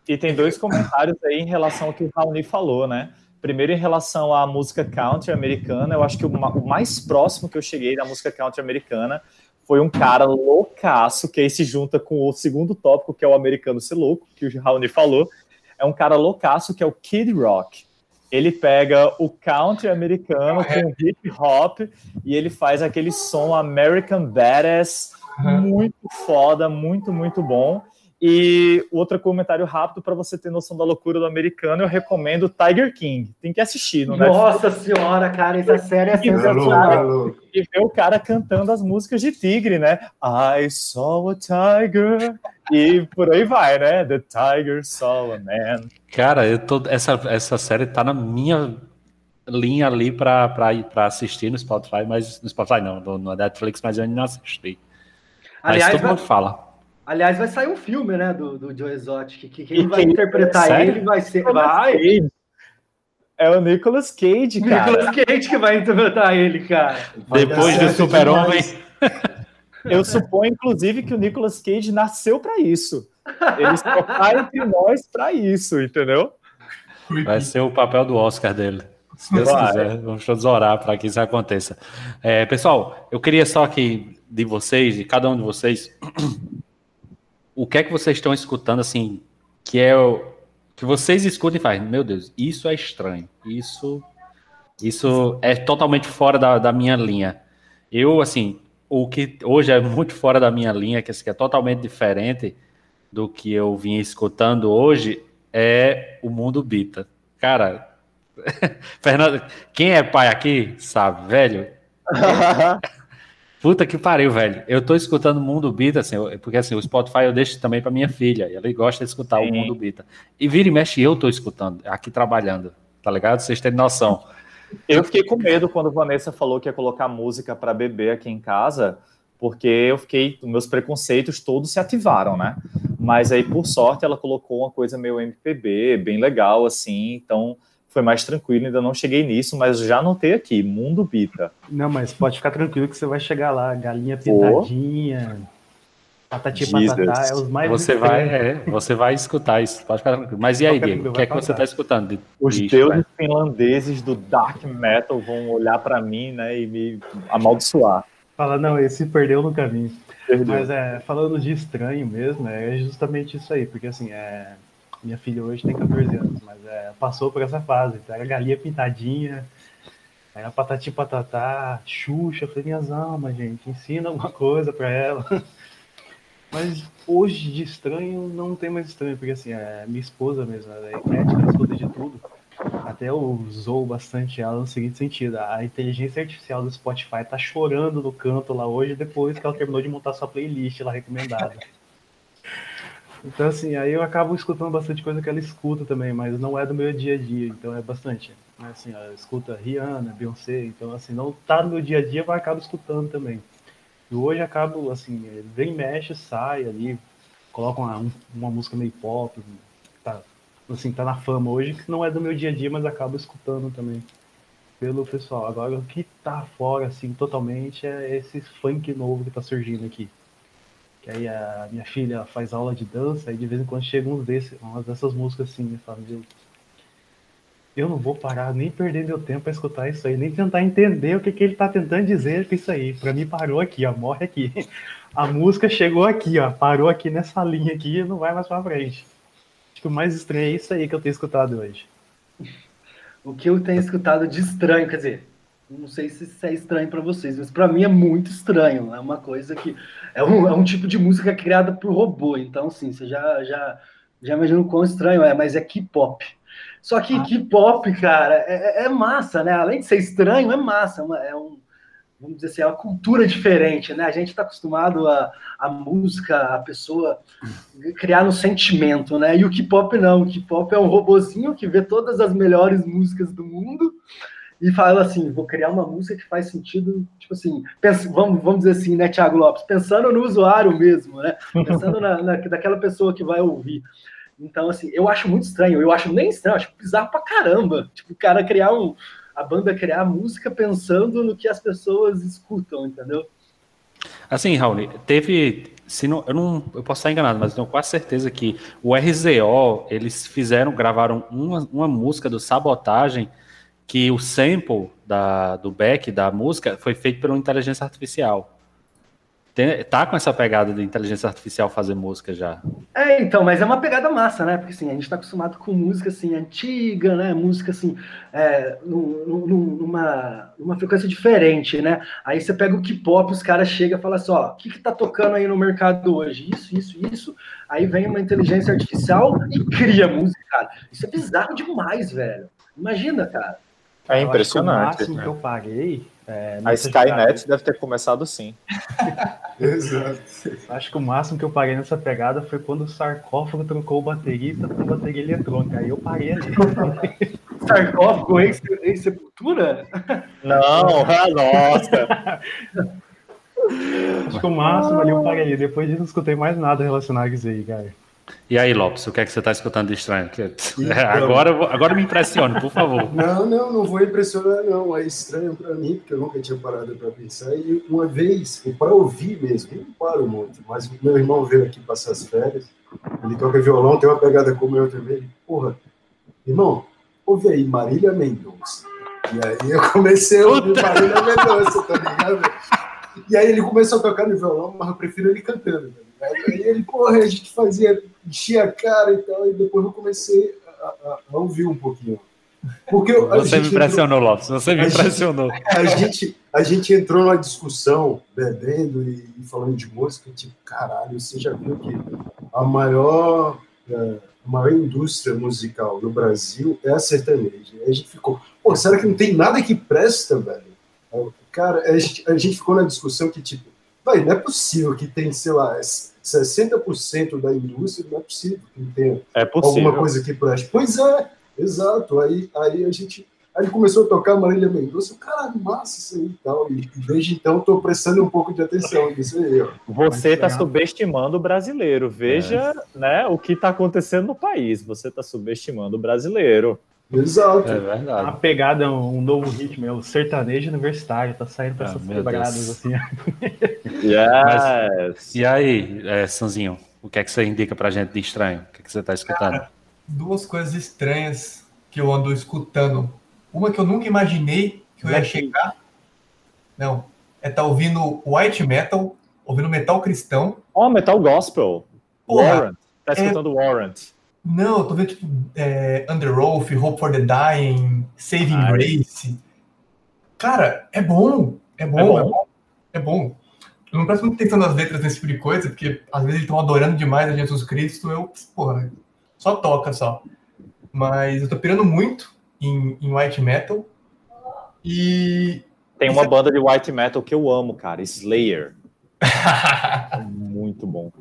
[0.08, 3.12] E tem dois comentários aí em relação ao que o Raoni falou, né?
[3.40, 7.58] Primeiro, em relação à música country americana, eu acho que o, o mais próximo que
[7.58, 9.20] eu cheguei da música country americana
[9.66, 13.34] foi um cara loucaço, que aí se junta com o segundo tópico, que é o
[13.34, 15.28] americano ser louco, que o Raoni falou.
[15.78, 17.84] É um cara loucaço, que é o Kid Rock.
[18.32, 21.80] Ele pega o country americano com o hip hop
[22.24, 27.84] e ele faz aquele som American Badass muito foda, muito, muito bom.
[28.24, 32.94] E outro comentário rápido para você ter noção da loucura do americano, eu recomendo Tiger
[32.94, 33.34] King.
[33.42, 34.28] Tem que assistir, não é?
[34.28, 37.34] Nossa senhora, cara, essa série é sensacional.
[37.52, 39.98] E ver o cara cantando as músicas de tigre, né?
[40.22, 42.38] I saw a tiger.
[42.70, 44.04] E por aí vai, né?
[44.04, 45.88] The tiger saw a man.
[46.12, 48.76] Cara, eu tô, essa, essa série tá na minha
[49.48, 50.54] linha ali para
[51.06, 54.78] assistir no Spotify, mas no Spotify não, no, no Netflix, mas eu ainda não assisti.
[55.60, 56.71] Aliás, mas todo mundo fala.
[57.04, 60.92] Aliás, vai sair um filme, né, do, do Joe Exotic, que quem vai interpretar Sério?
[60.92, 61.42] ele vai ser.
[61.42, 62.20] Vai.
[63.36, 64.90] É o Nicolas Cage, cara.
[64.90, 66.96] Nicolas Cage que vai interpretar ele, cara.
[67.32, 68.62] Depois do Super-Homem.
[69.84, 73.08] Eu suponho, inclusive, que o Nicolas Cage nasceu para isso.
[73.58, 76.32] Ele está entre nós para isso, entendeu?
[77.24, 78.82] Vai ser o papel do Oscar dele.
[79.16, 79.66] Se Deus vai.
[79.66, 81.76] quiser, vamos todos orar para que isso aconteça.
[82.22, 85.92] É, pessoal, eu queria só que de vocês, de cada um de vocês,
[87.54, 89.22] o que é que vocês estão escutando, assim,
[89.64, 90.32] que é o
[90.74, 94.02] que vocês escutam e fazem, meu Deus, isso é estranho, isso,
[94.82, 97.40] isso é totalmente fora da, da minha linha.
[97.90, 101.80] Eu, assim, o que hoje é muito fora da minha linha, que, assim, é totalmente
[101.80, 102.56] diferente
[103.12, 105.22] do que eu vinha escutando hoje,
[105.52, 107.06] é o mundo bita.
[107.38, 107.96] Cara,
[109.02, 109.42] Fernando,
[109.72, 111.68] quem é pai aqui sabe, velho.
[113.62, 114.64] Puta que pariu, velho.
[114.66, 117.92] Eu tô escutando o Mundo Bita, assim, porque assim, o Spotify eu deixo também para
[117.92, 118.48] minha filha.
[118.50, 119.50] E ela gosta de escutar Sim.
[119.50, 120.04] o Mundo Bita.
[120.38, 123.38] E vira e mexe, eu tô escutando, aqui trabalhando, tá ligado?
[123.38, 124.24] Vocês têm noção.
[124.88, 128.40] Eu fiquei com medo quando Vanessa falou que ia colocar música para beber aqui em
[128.40, 128.98] casa,
[129.38, 132.56] porque eu fiquei, meus preconceitos todos se ativaram, né?
[132.98, 137.56] Mas aí, por sorte, ela colocou uma coisa meio MPB, bem legal, assim, então
[137.92, 141.52] foi mais tranquilo, ainda não cheguei nisso, mas já anotei aqui, Mundo Bita.
[141.68, 145.38] Não, mas pode ficar tranquilo que você vai chegar lá, galinha pintadinha,
[146.28, 150.40] patati patatá, é os mais você vai, é, você vai escutar isso, pode ficar tranquilo.
[150.40, 152.08] Mas e aí, Diego, o que é que você está escutando?
[152.08, 157.00] De, os de deuses finlandeses do dark metal vão olhar para mim, né, e me
[157.28, 158.04] amaldiçoar.
[158.34, 159.92] Fala, não, esse perdeu no caminho.
[160.26, 160.46] Perdeu.
[160.46, 164.54] Mas é, falando de estranho mesmo, é justamente isso aí, porque assim, é,
[165.02, 167.98] minha filha hoje tem 14 anos, mas é, passou por essa fase.
[167.98, 169.44] Então era galinha pintadinha,
[170.34, 175.24] era patati patatá, Xuxa, falei, minhas almas, gente, ensina alguma coisa para ela.
[176.50, 180.86] Mas hoje de estranho não tem mais estranho, porque assim, é minha esposa mesmo, ela
[180.86, 182.20] é eclética, escuta de tudo.
[182.84, 188.12] Até usou bastante ela no seguinte sentido: a inteligência artificial do Spotify tá chorando no
[188.12, 191.54] canto lá hoje depois que ela terminou de montar sua playlist lá recomendada.
[193.24, 196.66] Então, assim, aí eu acabo escutando bastante coisa que ela escuta também, mas não é
[196.66, 198.32] do meu dia a dia, então é bastante.
[198.58, 202.36] Assim, ela escuta Rihanna, Beyoncé, então, assim, não tá no meu dia a dia, mas
[202.36, 203.40] acabo escutando também.
[204.10, 206.98] E hoje acabo, assim, vem mexe, sai ali,
[207.52, 209.40] coloca uma, uma música meio pop,
[210.02, 210.20] tá,
[210.68, 213.16] assim, tá na fama hoje, que não é do meu dia a dia, mas acabo
[213.16, 214.02] escutando também
[214.80, 215.46] pelo pessoal.
[215.46, 220.08] Agora, o que tá fora, assim, totalmente é esse funk novo que tá surgindo aqui
[221.02, 224.08] que aí a minha filha faz aula de dança e de vez em quando chega
[224.08, 226.22] uns desses, umas dessas músicas assim, e fala, meu,
[227.76, 231.16] eu não vou parar nem perder meu tempo para escutar isso aí, nem tentar entender
[231.16, 232.92] o que, que ele tá tentando dizer com isso aí.
[232.94, 234.52] Para mim parou aqui, ó, morre aqui.
[235.14, 238.62] A música chegou aqui, ó, parou aqui nessa linha aqui e não vai mais para
[238.62, 239.04] frente.
[239.72, 241.86] Acho que o mais estranho é isso aí que eu tenho escutado hoje.
[243.24, 245.24] O que eu tenho escutado de estranho, quer dizer,
[245.78, 248.94] não sei se isso é estranho para vocês, mas para mim é muito estranho.
[248.94, 249.76] É uma coisa que
[250.14, 252.36] é um, é um tipo de música criada por robô.
[252.36, 253.78] Então, sim, você já já
[254.22, 256.24] já imagina o quão estranho é, mas é K-pop.
[256.80, 257.22] Só que ah.
[257.22, 259.52] K-pop, cara, é, é, massa, né?
[259.52, 261.02] Além de ser estranho, é massa.
[261.22, 261.58] É, é um,
[262.20, 264.04] vamos dizer assim, é uma cultura diferente, né?
[264.04, 267.18] A gente está acostumado a, a música, a pessoa
[267.96, 269.36] criar um sentimento, né?
[269.36, 270.22] E o K-pop não.
[270.22, 273.94] O K-pop é um robozinho que vê todas as melhores músicas do mundo
[274.62, 278.60] e fala assim: vou criar uma música que faz sentido, tipo assim, pensa, vamos, vamos
[278.60, 281.36] dizer assim, né, Thiago Lopes, pensando no usuário mesmo, né?
[281.52, 283.82] Pensando na, na, daquela pessoa que vai ouvir.
[284.38, 287.90] Então, assim, eu acho muito estranho, eu acho nem estranho, acho bizarro pra caramba.
[287.92, 288.94] Tipo, o cara criar um.
[289.34, 293.26] A banda criar música pensando no que as pessoas escutam, entendeu?
[294.30, 295.72] Assim, Raul, teve.
[295.86, 299.86] Se não, eu não, eu posso estar enganado, mas tenho quase certeza que o RZO,
[299.90, 303.28] eles fizeram, gravaram uma, uma música do Sabotagem
[303.92, 308.58] que o sample da, do back da música foi feito pela inteligência artificial.
[309.54, 312.62] tem, tá com essa pegada de inteligência artificial fazer música já.
[312.94, 314.56] É, então, mas é uma pegada massa, né?
[314.56, 317.34] Porque assim, a gente tá acostumado com música assim, antiga, né?
[317.34, 317.94] Música assim,
[318.32, 322.00] é, numa, numa frequência diferente, né?
[322.24, 324.78] Aí você pega o K-pop, os caras chegam e falam assim, ó, o que, que
[324.78, 326.48] tá tocando aí no mercado hoje?
[326.50, 327.36] Isso, isso, isso.
[327.68, 330.70] Aí vem uma inteligência artificial e cria música, cara.
[330.90, 332.48] Isso é bizarro demais, velho.
[332.74, 333.58] Imagina, cara.
[334.08, 334.82] É impressionante.
[334.82, 335.22] o máximo né?
[335.22, 338.54] que eu paguei é, a Skynet deve ter começado sim.
[339.58, 340.20] Exato.
[340.68, 344.02] Acho que o máximo que eu paguei nessa pegada foi quando o sarcófago trocou o
[344.02, 345.78] baterista por bateria eletrônica.
[345.78, 346.54] Aí eu parei ali.
[347.66, 348.52] sarcófago em,
[348.84, 349.84] em sepultura?
[350.44, 352.40] Não, nossa.
[354.26, 355.56] Acho que o máximo ali eu parei.
[355.56, 357.92] Depois disso não escutei mais nada relacionado a isso aí, cara.
[358.48, 360.30] E aí, Lopes, o que é que você está escutando de estranho?
[360.32, 360.50] Então,
[360.92, 363.12] agora, agora me impressione, por favor.
[363.14, 364.96] Não, não, não vou impressionar, não.
[364.96, 367.54] É estranho para mim, porque eu nunca tinha parado para pensar.
[367.54, 371.80] E uma vez, para ouvir mesmo, eu não paro muito, mas meu irmão veio aqui
[371.80, 372.68] passar as férias,
[373.24, 375.16] ele toca violão, tem uma pegada como eu também.
[375.16, 375.76] Ele, Porra,
[376.46, 376.84] irmão,
[377.24, 378.86] ouve aí Marília Mendonça.
[379.32, 382.42] E aí eu comecei a ouvir Marília Mendonça, tá ligado?
[383.30, 386.62] E aí ele começou a tocar no violão, mas eu prefiro ele cantando, tá Aí
[386.64, 390.86] ele, porra, a gente fazia, enchia a cara e tal, e depois eu comecei a,
[390.86, 392.20] a, a ouvir um pouquinho.
[392.88, 395.50] Porque você me impressionou, entrou, Lopes, você me impressionou.
[395.66, 401.18] A gente, a gente entrou numa discussão, bebendo e, e falando de música, tipo, caralho,
[401.18, 401.90] você já viu que
[402.54, 403.58] a maior,
[403.90, 403.94] é,
[404.46, 407.72] a maior indústria musical no Brasil é a sertaneja.
[407.80, 410.72] Aí a gente ficou, pô, será que não tem nada que presta, velho?
[411.50, 413.64] Cara, a gente, a gente ficou na discussão que, tipo,
[414.04, 418.84] vai, não é possível que tem, sei lá, 60% da indústria, não é possível que
[418.94, 420.68] tenha é alguma coisa que preste.
[420.70, 422.20] Pois é, exato.
[422.20, 423.26] Aí, aí a gente.
[423.54, 426.72] Aí começou a tocar Marília Mendonça, cara, massa isso aí e tal.
[426.72, 429.60] E desde então estou prestando um pouco de atenção nisso aí.
[429.60, 429.68] Ó.
[429.86, 432.08] Você está subestimando o brasileiro.
[432.08, 432.98] Veja é.
[432.98, 434.82] né, o que está acontecendo no país.
[434.82, 436.80] Você está subestimando o brasileiro.
[437.12, 437.70] Exato.
[437.70, 438.22] É verdade.
[438.22, 442.70] Uma pegada, um novo ritmo, é o sertanejo universitário, tá saindo para ah, essas quebradas
[442.70, 442.92] assim.
[444.02, 444.14] yes.
[444.44, 448.60] Mas, e aí, é, Sanzinho, o que é que você indica pra gente de estranho?
[448.60, 449.52] O que, é que você tá escutando?
[449.52, 449.70] Cara,
[450.08, 453.12] duas coisas estranhas que eu ando escutando.
[453.52, 455.76] Uma que eu nunca imaginei que eu ia chegar.
[456.78, 457.04] Não,
[457.42, 460.56] é tá ouvindo white metal, ouvindo metal cristão.
[460.72, 461.84] Oh, metal gospel.
[462.26, 462.76] Porra, Warrant.
[463.04, 463.52] Tá escutando é...
[463.52, 464.00] Warrant.
[464.44, 468.72] Não, eu tô vendo tipo é, Under Oath, Hope for the Dying, Saving Ai.
[468.72, 469.38] Grace.
[470.36, 471.58] Cara, é bom.
[471.78, 472.18] É bom, é bom.
[472.18, 472.46] É bom.
[472.94, 473.36] É bom.
[473.92, 476.42] Eu não presto muito atenção nas letras desse tipo de coisa, porque às vezes eles
[476.42, 478.90] estão adorando demais a Jesus Cristo, eu, porra,
[479.36, 480.22] só toca só.
[480.90, 483.86] Mas eu tô pirando muito em, em white metal.
[484.84, 485.62] E.
[485.98, 488.74] Tem uma banda de white metal que eu amo, cara, Slayer.
[490.26, 491.12] muito bom.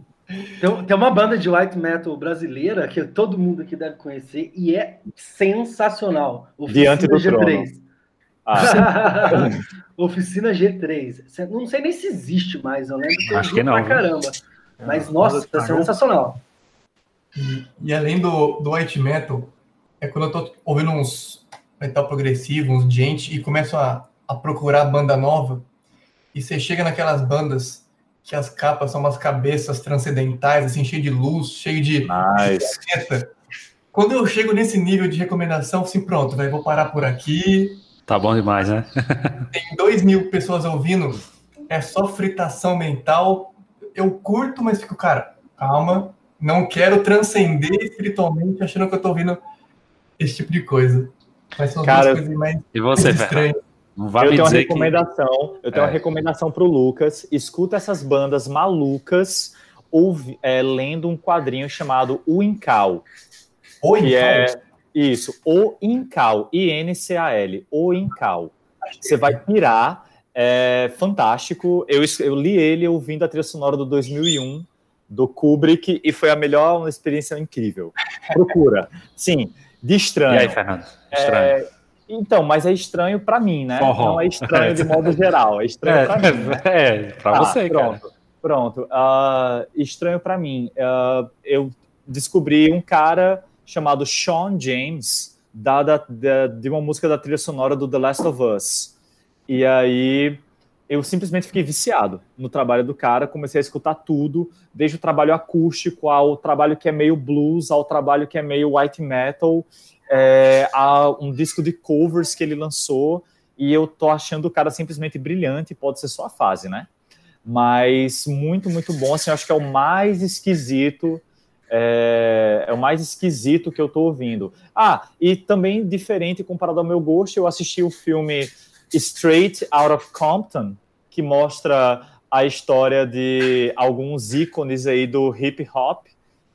[0.60, 4.76] Tem, tem uma banda de white metal brasileira que todo mundo aqui deve conhecer e
[4.76, 6.52] é sensacional.
[6.58, 7.30] Oficina Diante do G3.
[7.30, 7.82] Trono.
[8.46, 9.50] Ah.
[9.98, 11.50] Oficina G3.
[11.50, 13.74] Não sei nem se existe mais, eu lembro que Acho que não.
[13.74, 14.32] Pra caramba.
[14.86, 16.40] Mas, nossa, tá sensacional.
[17.36, 19.48] E, e, além do, do white metal,
[20.00, 21.46] é quando eu tô ouvindo uns
[21.80, 25.62] metal progressivo, uns gente, e começo a, a procurar banda nova,
[26.34, 27.86] e você chega naquelas bandas
[28.24, 32.00] que as capas são umas cabeças transcendentais, assim, cheio de luz, cheio de.
[32.00, 32.80] Nice.
[32.80, 33.28] de
[33.92, 37.70] Quando eu chego nesse nível de recomendação, assim, pronto, vai vou parar por aqui.
[38.06, 38.86] Tá bom demais, né?
[39.52, 41.18] Tem dois mil pessoas ouvindo,
[41.68, 43.54] é só fritação mental.
[43.94, 49.38] Eu curto, mas fico, cara, calma, não quero transcender espiritualmente achando que eu tô ouvindo
[50.18, 51.10] esse tipo de coisa.
[51.58, 53.71] Mas são cara, duas coisas mais, e você, mais estranhas.
[53.96, 55.68] Não vai eu tenho uma recomendação, que...
[55.68, 55.86] eu tenho é.
[55.86, 57.28] uma recomendação para o Lucas.
[57.32, 59.54] Escuta essas bandas malucas
[59.92, 63.04] ouve, é, lendo um quadrinho chamado O Incal.
[63.84, 64.10] O Incal?
[64.12, 64.62] é
[64.96, 68.52] isso, O Incal, I-N-C-A-L, O Incal.
[69.00, 71.86] Você vai pirar, é fantástico.
[71.88, 74.66] Eu, eu li ele ouvindo a trilha sonora do 2001
[75.08, 77.94] do Kubrick e foi a melhor uma experiência incrível.
[78.34, 78.90] Procura.
[79.16, 80.36] Sim, de estranho.
[80.36, 80.86] E aí, Fernando?
[81.12, 81.66] Estranho.
[81.66, 81.70] É,
[82.14, 83.80] então, mas é estranho para mim, né?
[83.80, 84.06] Forró.
[84.06, 86.46] Não é estranho de modo geral, é estranho é, para mim.
[86.66, 88.14] É, para tá, você, pronto, cara.
[88.42, 90.70] Pronto, uh, estranho para mim.
[90.76, 91.70] Uh, eu
[92.06, 97.76] descobri um cara chamado Sean James, da, da, da, de uma música da trilha sonora
[97.76, 98.98] do The Last of Us.
[99.48, 100.38] E aí
[100.92, 105.34] eu simplesmente fiquei viciado no trabalho do cara, comecei a escutar tudo, desde o trabalho
[105.34, 109.66] acústico ao trabalho que é meio blues, ao trabalho que é meio white metal,
[110.12, 113.24] é, a um disco de covers que ele lançou
[113.58, 116.88] e eu tô achando o cara simplesmente brilhante, pode ser só a fase, né?
[117.46, 119.14] mas muito, muito bom.
[119.14, 121.22] Assim, acho que é o mais esquisito.
[121.74, 124.54] É, é, o mais esquisito que eu tô ouvindo.
[124.76, 128.50] Ah, e também diferente comparado ao meu gosto, eu assisti o filme
[128.94, 130.76] Straight Out of Compton,
[131.10, 136.08] que mostra a história de alguns ícones aí do hip hop,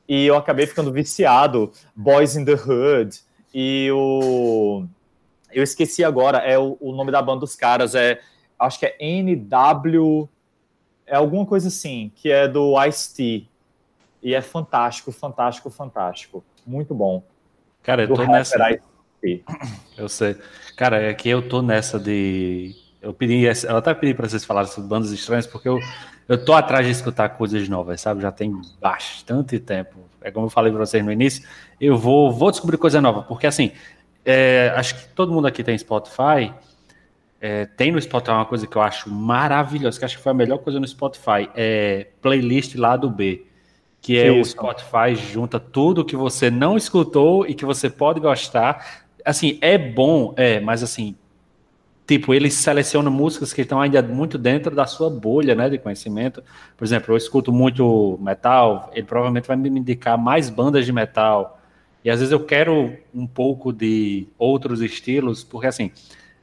[0.07, 1.71] e eu acabei ficando viciado.
[1.95, 3.19] Boys in the Hood,
[3.59, 4.85] e o.
[5.51, 8.21] Eu esqueci agora, é o, o nome da banda dos caras, é.
[8.59, 10.29] Acho que é NW
[11.07, 13.47] é alguma coisa assim, que é do Ice-T.
[14.21, 16.43] E é fantástico, fantástico, fantástico.
[16.67, 17.23] Muito bom.
[17.81, 18.79] Cara, eu do tô nessa.
[19.97, 20.35] Eu sei.
[20.75, 22.75] Cara, é que eu tô nessa de.
[23.01, 25.79] Eu pedi, eu até pedi para vocês falarem sobre bandas estranhas, porque eu,
[26.27, 28.21] eu tô atrás de escutar coisas novas, sabe?
[28.21, 29.97] Já tem bastante tempo.
[30.21, 31.47] É como eu falei para vocês no início,
[31.79, 33.71] eu vou, vou descobrir coisa nova, porque assim,
[34.25, 36.51] é, acho que todo mundo aqui tem Spotify,
[37.39, 40.35] é, tem no Spotify uma coisa que eu acho maravilhosa, que acho que foi a
[40.35, 43.45] melhor coisa no Spotify, é playlist lá do B,
[44.01, 44.41] que é Isso.
[44.41, 49.05] o Spotify junta tudo que você não escutou e que você pode gostar.
[49.23, 51.15] Assim, é bom, é, mas assim,
[52.07, 56.41] tipo, ele seleciona músicas que estão ainda muito dentro da sua bolha, né, de conhecimento.
[56.77, 61.59] Por exemplo, eu escuto muito metal, ele provavelmente vai me indicar mais bandas de metal.
[62.05, 65.91] E às vezes eu quero um pouco de outros estilos, porque assim,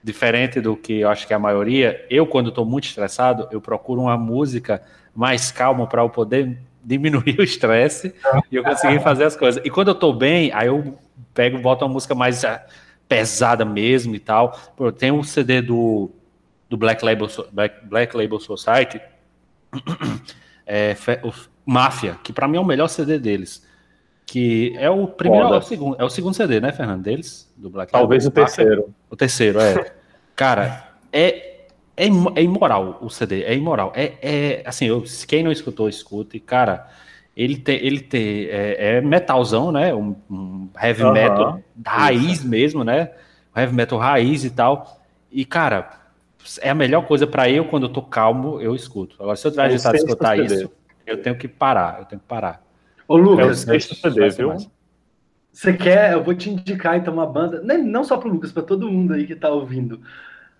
[0.03, 3.59] diferente do que eu acho que é a maioria, eu, quando estou muito estressado, eu
[3.59, 4.83] procuro uma música
[5.17, 8.15] mais calma para eu poder diminuir o estresse
[8.53, 9.65] e eu conseguir fazer as coisas.
[9.65, 10.99] E quando eu estou bem, aí eu
[11.33, 12.62] pego boto uma música mais ah,
[13.09, 14.59] pesada mesmo e tal.
[14.77, 16.11] Pô, tem um CD do,
[16.69, 19.01] do Black, Label, Black, Black Label Society,
[20.67, 21.33] é, o
[21.67, 23.67] Máfia, que para mim é o melhor CD deles.
[24.27, 27.53] Que é o primeiro, é o segundo, é o segundo CD, né, Fernando, deles?
[27.57, 28.43] Do Black Talvez Label.
[28.43, 28.95] o terceiro.
[29.11, 29.93] O terceiro, é.
[30.35, 31.55] Cara, é,
[31.97, 33.93] é, é imoral o CD, é imoral.
[33.95, 36.41] É, é assim, eu, quem não escutou, escute.
[36.41, 36.89] Cara,
[37.37, 39.95] ele tem, ele tem é, é metalzão, né?
[39.95, 41.12] Um, um heavy uhum.
[41.12, 42.49] metal raiz Isso.
[42.49, 43.11] mesmo, né?
[43.57, 45.01] Heavy metal raiz e tal.
[45.30, 45.91] E, cara,
[46.61, 49.16] é a melhor coisa para eu, ququando eu tô calmo, eu escuto.
[49.18, 50.70] Agora, se eu tiver agitado de escutar isso,
[51.07, 52.62] eu tenho que parar, eu tenho que parar.
[53.09, 54.57] Ô, Lucas, é o CD, viu?
[55.53, 56.12] Você quer?
[56.12, 59.14] Eu vou te indicar então uma banda, não só para o Lucas, para todo mundo
[59.14, 60.01] aí que está ouvindo.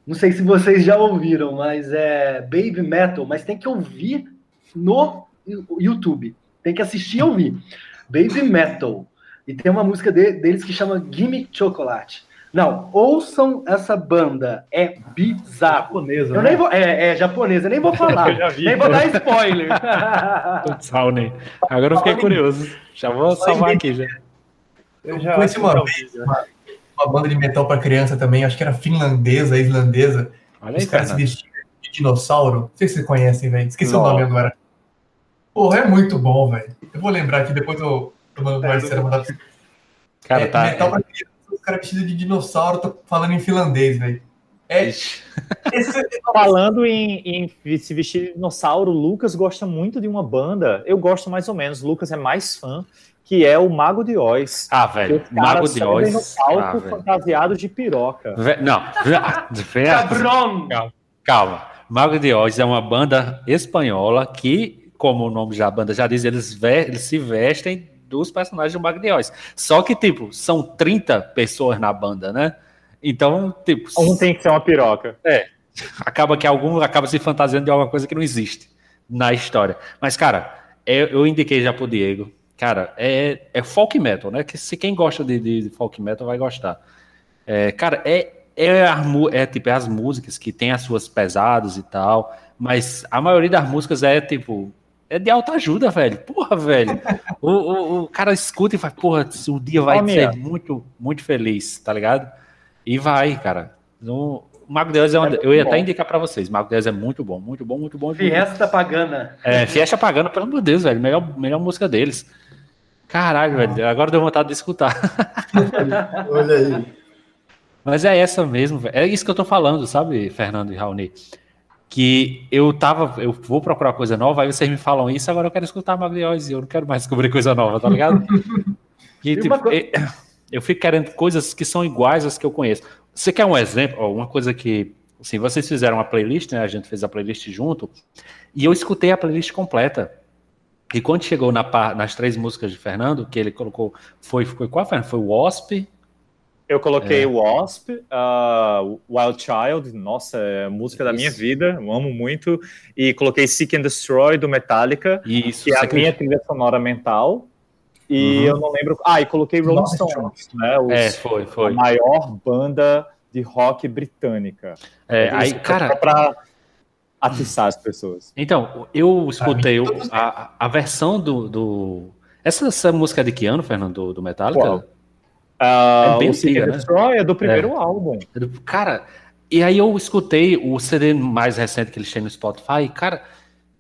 [0.07, 4.31] Não sei se vocês já ouviram, mas é Baby Metal, mas tem que ouvir
[4.75, 5.27] no
[5.79, 6.37] YouTube.
[6.65, 7.55] Tem que assistir e ouvir.
[8.09, 9.07] Baby Metal.
[9.47, 12.25] E tem uma música de, deles que chama Gimme Chocolate.
[12.53, 14.65] Não, ouçam essa banda.
[14.73, 15.87] É bizarro.
[15.87, 16.51] Japonesa, eu né?
[16.51, 18.29] nem vou, é, é japonesa, nem vou falar.
[18.57, 19.69] nem vou dar spoiler.
[21.69, 22.71] Agora eu fiquei curioso.
[22.95, 24.07] Já vou salvar aqui já.
[25.05, 26.45] Eu já conheci uma vez uma,
[26.97, 30.33] uma, banda de metal para criança também, acho que era finlandesa, islandesa.
[30.63, 31.53] Olha Os caras se vestiam
[31.83, 32.61] de dinossauro.
[32.61, 33.69] Não sei se vocês conhecem, velho.
[33.69, 34.01] Esqueci Não.
[34.01, 34.55] o nome agora.
[35.55, 36.75] Porra, é muito bom, velho.
[36.93, 39.25] Eu vou lembrar aqui, depois eu, eu mando é, mandar
[40.27, 40.65] Cara, é, tá.
[40.65, 40.91] Metal é...
[40.91, 44.21] pra criança, os caras vestidos de dinossauro, tô falando em finlandês, velho.
[44.69, 45.23] É, esse...
[46.33, 47.21] Falando em,
[47.65, 50.83] em, se vestir de dinossauro, o Lucas gosta muito de uma banda.
[50.87, 51.83] Eu gosto mais ou menos.
[51.83, 52.85] O Lucas é mais fã
[53.25, 54.69] que é o Mago de Oz.
[54.71, 56.13] Ah, velho, Mago de Oz.
[56.13, 58.35] no palco ah, fantasiado de piroca.
[58.37, 58.83] Ve não,
[59.87, 60.69] Cabrão!
[60.69, 60.93] Calma,
[61.25, 61.63] calma.
[61.89, 66.25] Mago de Oz é uma banda espanhola que, como o nome da banda já diz,
[66.25, 69.31] eles, eles se vestem dos personagens do de Oz.
[69.55, 72.57] Só que, tipo, são 30 pessoas na banda, né?
[73.03, 73.91] Então, tipo.
[73.99, 75.19] Um tem que ser uma piroca.
[75.23, 75.49] É.
[76.01, 78.71] Acaba que algum acaba se fantasiando de alguma coisa que não existe
[79.11, 79.77] na história.
[80.01, 80.55] Mas, cara,
[80.87, 84.43] eu, eu indiquei já pro Diego Cara, é, é folk metal, né?
[84.43, 86.81] Que se quem gosta de, de folk metal vai gostar.
[87.47, 88.87] É, cara, é, é,
[89.33, 93.51] é, tipo, é as músicas que tem as suas pesadas e tal, mas a maioria
[93.51, 94.73] das músicas é tipo.
[95.09, 96.19] É de alta ajuda, velho.
[96.19, 97.01] Porra, velho.
[97.41, 101.23] o, o, o, cara escuta e fala, porra, o dia vai oh, ser muito, muito
[101.23, 102.31] feliz, tá ligado?
[102.85, 103.77] E vai, cara.
[104.01, 105.71] No, o Mago Deus é, uma, é eu ia bom.
[105.71, 106.49] até indicar para vocês.
[106.49, 108.15] Mago Deus é muito bom, muito bom, muito bom.
[108.15, 109.37] Fiesta Pagana.
[109.45, 111.01] É, Fiesta Pagana, pelo amor de Deus, velho.
[111.01, 112.27] Melhor, melhor música deles.
[113.09, 114.97] Caralho, velho, agora deu vontade de escutar.
[116.31, 116.87] Olha aí.
[117.85, 118.97] Mas é essa mesmo, velho.
[118.97, 121.13] É isso que eu tô falando, sabe, Fernando e Raoni?
[121.95, 125.51] Que eu tava, eu vou procurar coisa nova, aí vocês me falam isso, agora eu
[125.53, 128.21] quero escutar Magliose, eu não quero mais descobrir coisa nova, tá ligado?
[129.25, 130.13] e, tipo, coisa...
[130.51, 132.83] eu, fico querendo coisas que são iguais às que eu conheço.
[133.15, 133.99] Você quer um exemplo?
[134.01, 136.59] Ó, uma coisa que, assim, vocês fizeram uma playlist, né?
[136.59, 137.89] A gente fez a playlist junto,
[138.57, 140.11] e eu escutei a playlist completa.
[140.93, 141.63] E quando chegou na,
[141.95, 145.07] nas três músicas de Fernando, que ele colocou, foi, foi qual, Fernando?
[145.07, 145.87] Foi o Wasp,
[146.67, 147.27] Eu coloquei é.
[147.27, 151.13] Wasp, uh, Wild Child, nossa, é música Isso.
[151.13, 152.59] da minha vida, eu amo muito.
[152.97, 157.47] E coloquei Seek and Destroy do Metallica, Isso, que é a minha trilha sonora mental.
[158.09, 158.45] E uhum.
[158.45, 158.99] eu não lembro.
[159.05, 160.79] Ah, e coloquei Rolling Stones, né?
[160.79, 161.73] Os, é, foi, foi.
[161.73, 164.75] A maior banda de rock britânica.
[165.09, 165.89] É, aí, cara.
[165.89, 166.35] Só pra
[167.21, 168.33] atiçar as pessoas.
[168.37, 169.79] Então, eu escutei
[170.11, 171.49] a, a versão do.
[171.49, 172.11] do...
[172.43, 174.61] Essa, essa música é de que ano, Fernando, do, do Metallica?
[174.61, 174.85] Qual?
[175.65, 176.79] Uh, é bem antiga, né?
[177.17, 177.77] é do primeiro é.
[177.77, 178.19] álbum.
[178.19, 179.05] É cara,
[179.51, 183.23] e aí eu escutei o CD mais recente que eles têm no Spotify, cara,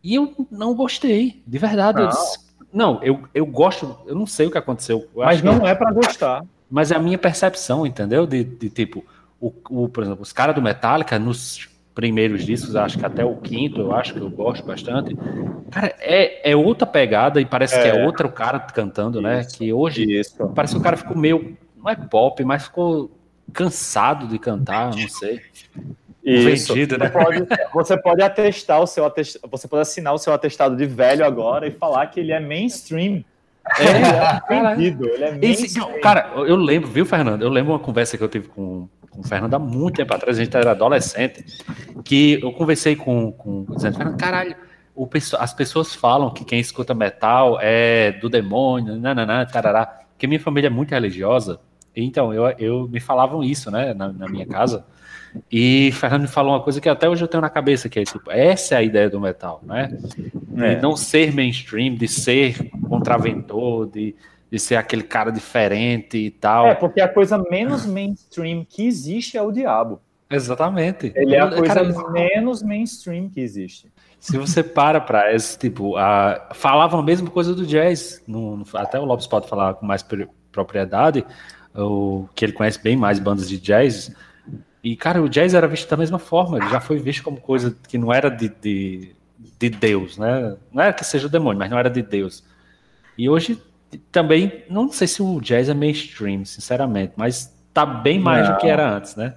[0.02, 1.98] e eu não gostei, de verdade.
[1.98, 2.38] Não, eu, disse,
[2.72, 5.08] não, eu, eu gosto, eu não sei o que aconteceu.
[5.14, 6.44] Mas não que, é para gostar.
[6.70, 8.26] Mas é a minha percepção, entendeu?
[8.26, 9.04] De, de tipo,
[9.40, 13.36] o, o, por exemplo, os caras do Metallica, nos primeiros discos, acho que até o
[13.36, 15.16] quinto, eu acho que eu gosto bastante.
[15.70, 17.82] Cara, é, é outra pegada e parece é.
[17.82, 19.40] que é outro cara cantando, né?
[19.40, 19.50] Isso.
[19.50, 19.56] né?
[19.58, 20.36] Que hoje Isso.
[20.54, 23.10] parece que o cara ficou meio não é pop, mas ficou
[23.52, 25.40] cansado de cantar, não sei.
[26.24, 26.72] Isso.
[26.72, 27.10] Vendido, né?
[27.10, 30.86] Você pode, você pode atestar o seu atestado, você pode assinar o seu atestado de
[30.86, 33.22] velho agora e falar que ele é mainstream.
[33.78, 35.90] É, ele é vendido, ele é mainstream.
[35.90, 37.42] Esse, cara, eu lembro, viu, Fernando?
[37.42, 40.38] Eu lembro uma conversa que eu tive com, com o Fernando há muito tempo atrás,
[40.38, 41.44] a gente era adolescente,
[42.02, 44.56] que eu conversei com, com dizendo, Fernando, caralho,
[44.96, 45.06] o,
[45.38, 50.68] as pessoas falam que quem escuta metal é do demônio, nananã, tarará, porque minha família
[50.68, 51.60] é muito religiosa,
[52.02, 54.84] então, eu, eu me falavam isso, né, na, na, minha casa.
[55.50, 58.04] E Fernando me falou uma coisa que até hoje eu tenho na cabeça, que é
[58.04, 59.96] tipo, essa é a ideia do metal, né?
[60.56, 60.74] É.
[60.74, 64.14] De não ser mainstream, de ser contraventor, de,
[64.50, 66.66] de ser aquele cara diferente e tal.
[66.66, 70.00] É, porque a coisa menos mainstream que existe é o diabo.
[70.30, 71.12] Exatamente.
[71.14, 73.92] Ele é a coisa cara, menos mainstream que existe.
[74.18, 78.64] Se você para para esse tipo, a, falavam a mesma coisa do jazz, no, no,
[78.74, 80.04] até o Lopes pode falar com mais
[80.50, 81.26] propriedade,
[81.74, 84.14] o, que ele conhece bem mais bandas de jazz.
[84.82, 87.74] E, cara, o jazz era visto da mesma forma, ele já foi visto como coisa
[87.88, 89.14] que não era de, de,
[89.58, 90.56] de Deus, né?
[90.72, 92.44] Não era que seja o demônio, mas não era de Deus.
[93.16, 93.60] E hoje
[94.12, 98.54] também, não sei se o jazz é mainstream, sinceramente, mas tá bem mais não.
[98.54, 99.34] do que era antes, né?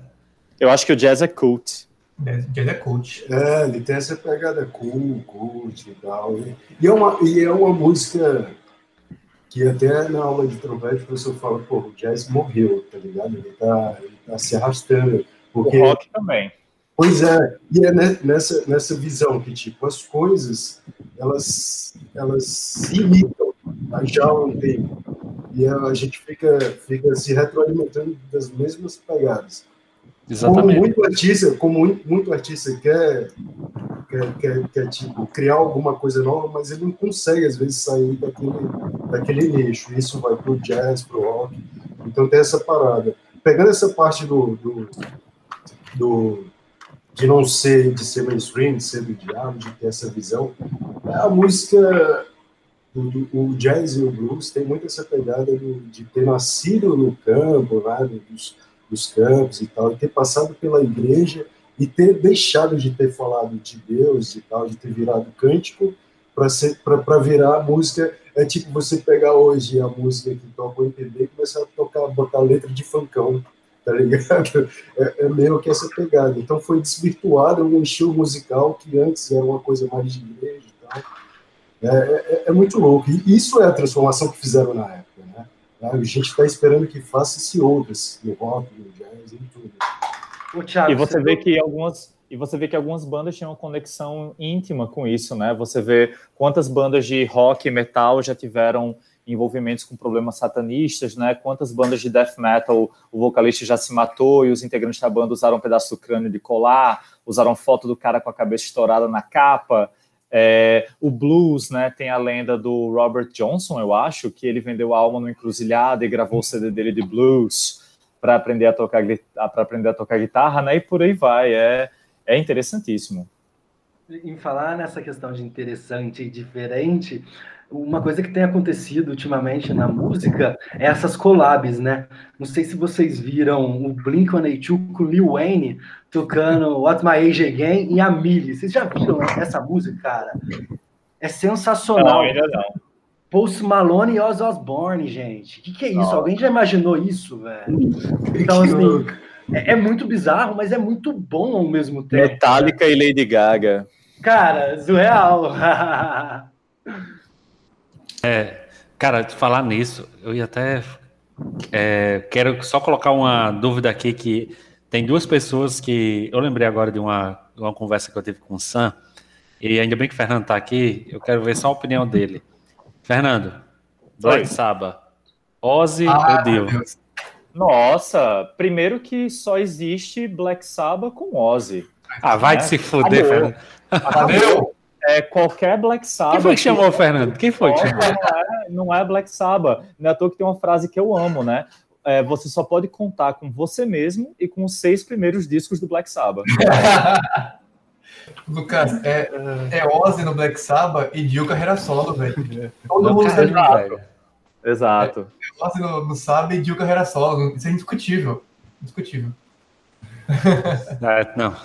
[0.60, 1.88] Eu acho que o jazz é cult.
[2.20, 3.26] Jazz é cult.
[3.30, 6.38] É, ele tem essa pegada cool, cult e tal.
[6.40, 8.50] E é uma, e é uma música
[9.50, 13.38] que até na aula de trompete o professor fala, pô, o jazz morreu, tá ligado?
[13.38, 15.26] Ele tá, ele tá se arrastando.
[15.54, 15.78] Porque...
[15.78, 16.52] O rock também.
[16.96, 20.82] Pois é, e é nessa, nessa visão que, tipo, as coisas,
[21.20, 23.54] elas, elas se imitam
[24.04, 24.98] já há um tempo.
[25.54, 29.64] E a gente fica, fica se retroalimentando das mesmas pegadas.
[30.30, 30.68] Exatamente.
[30.68, 33.32] Como muito artista, como muito, muito artista quer,
[34.10, 38.16] quer, quer, quer, tipo, criar alguma coisa nova, mas ele não consegue, às vezes, sair
[38.16, 38.52] daquele,
[39.10, 39.94] daquele nicho.
[39.94, 41.58] Isso vai pro jazz, pro rock.
[42.06, 43.16] Então tem essa parada.
[43.44, 44.90] Pegando essa parte do, do,
[45.96, 46.46] do
[47.14, 50.52] de não ser, de ser mainstream, de ser do diabo, de ter essa visão,
[51.04, 52.28] a música,
[52.96, 58.08] o, jazz e o blues tem muito essa pegada de ter nascido no campo, né,
[58.30, 58.56] dos,
[58.90, 61.48] dos campos e tal, e ter passado pela igreja
[61.80, 65.94] e ter deixado de ter falado de Deus e tal, de ter virado cântico
[66.34, 68.16] para virar música.
[68.36, 72.08] É tipo você pegar hoje a música que toca o MPB e começar a tocar,
[72.08, 73.44] botar letra de funkão,
[73.84, 74.70] tá ligado?
[74.96, 76.38] É, é meio que essa pegada.
[76.38, 80.88] Então foi desvirtuado um estilo musical que antes era uma coisa mais de igreja e
[80.88, 81.04] tal.
[81.82, 83.10] É, é, é muito louco.
[83.10, 85.22] E isso é a transformação que fizeram na época.
[85.34, 85.46] Né?
[85.82, 89.72] A gente está esperando que faça-se outras, no rock, no jazz, em tudo.
[90.54, 93.58] O Thiago, e você, vê que algumas e você vê que algumas bandas tinham uma
[93.58, 95.54] conexão íntima com isso, né?
[95.54, 101.36] Você vê quantas bandas de rock e metal já tiveram envolvimentos com problemas satanistas, né?
[101.36, 105.34] Quantas bandas de death metal o vocalista já se matou e os integrantes da banda
[105.34, 109.08] usaram um pedaço do crânio de colar, usaram foto do cara com a cabeça estourada
[109.08, 109.90] na capa.
[110.30, 114.94] É, o blues, né, tem a lenda do Robert Johnson, eu acho, que ele vendeu
[114.94, 117.87] a alma no encruzilhada e gravou o CD dele de blues
[118.20, 119.04] para aprender a tocar
[119.36, 120.76] para aprender a tocar guitarra, né?
[120.76, 121.54] E por aí vai.
[121.54, 121.90] É,
[122.26, 123.28] é interessantíssimo.
[124.10, 127.24] Em falar nessa questão de interessante e diferente,
[127.70, 132.08] uma coisa que tem acontecido ultimamente na música é essas collabs, né?
[132.40, 135.78] Não sei se vocês viram o Blink-182 com Lil Wayne
[136.10, 138.56] tocando What My Age Again e a Millie.
[138.56, 140.32] Vocês já viram essa música, cara?
[141.20, 142.06] É sensacional.
[142.06, 142.87] Não, ainda não.
[143.30, 145.60] Post Malone e Ozzy Osbourne, gente.
[145.60, 146.00] O que, que, é isso?
[146.00, 146.16] Não.
[146.16, 147.66] Alguém já imaginou isso, velho?
[148.36, 149.06] Então, assim,
[149.54, 152.24] é, é, muito bizarro, mas é muito bom ao mesmo tempo.
[152.24, 153.88] Metallica e Lady Gaga.
[154.22, 155.54] Cara, surreal.
[158.24, 158.66] É,
[158.98, 160.82] cara, falar nisso, eu ia até
[161.72, 164.58] é, quero só colocar uma dúvida aqui que
[164.90, 168.56] tem duas pessoas que eu lembrei agora de uma, uma conversa que eu tive com
[168.56, 168.94] o Sam
[169.62, 171.06] e ainda bem que o Fernando está aqui.
[171.10, 172.42] Eu quero ver só a opinião dele.
[173.08, 173.54] Fernando,
[174.20, 174.98] Black Sabbath,
[175.62, 176.84] Ozzy ah, ou Dio?
[177.54, 181.88] Nossa, primeiro que só existe Black Sabbath com Ozzy.
[182.22, 182.64] Ah, vai né?
[182.64, 183.56] se fuder, Fernando.
[183.90, 184.76] Valeu!
[185.06, 186.34] É, qualquer Black Sabbath.
[186.34, 187.38] Quem foi que chamou o Fernando?
[187.38, 188.04] Quem foi que chamou?
[188.04, 189.86] Não é, não é Black Sabbath.
[189.98, 191.66] Não é à toa que tem uma frase que eu amo, né?
[192.04, 195.88] É, você só pode contar com você mesmo e com os seis primeiros discos do
[195.88, 196.44] Black Sabbath.
[198.48, 199.30] Lucas, é,
[199.72, 202.72] é Ozzy no Black Sabbath e Dio carreira solo, velho.
[202.88, 204.02] Todo mundo sabe Exato.
[204.64, 205.28] Exato.
[205.30, 207.56] É, Ozzy no, no Sabbath e Dio carreira solo.
[207.56, 208.44] Isso é indiscutível.
[208.82, 209.32] Indiscutível.
[211.02, 211.56] É, não.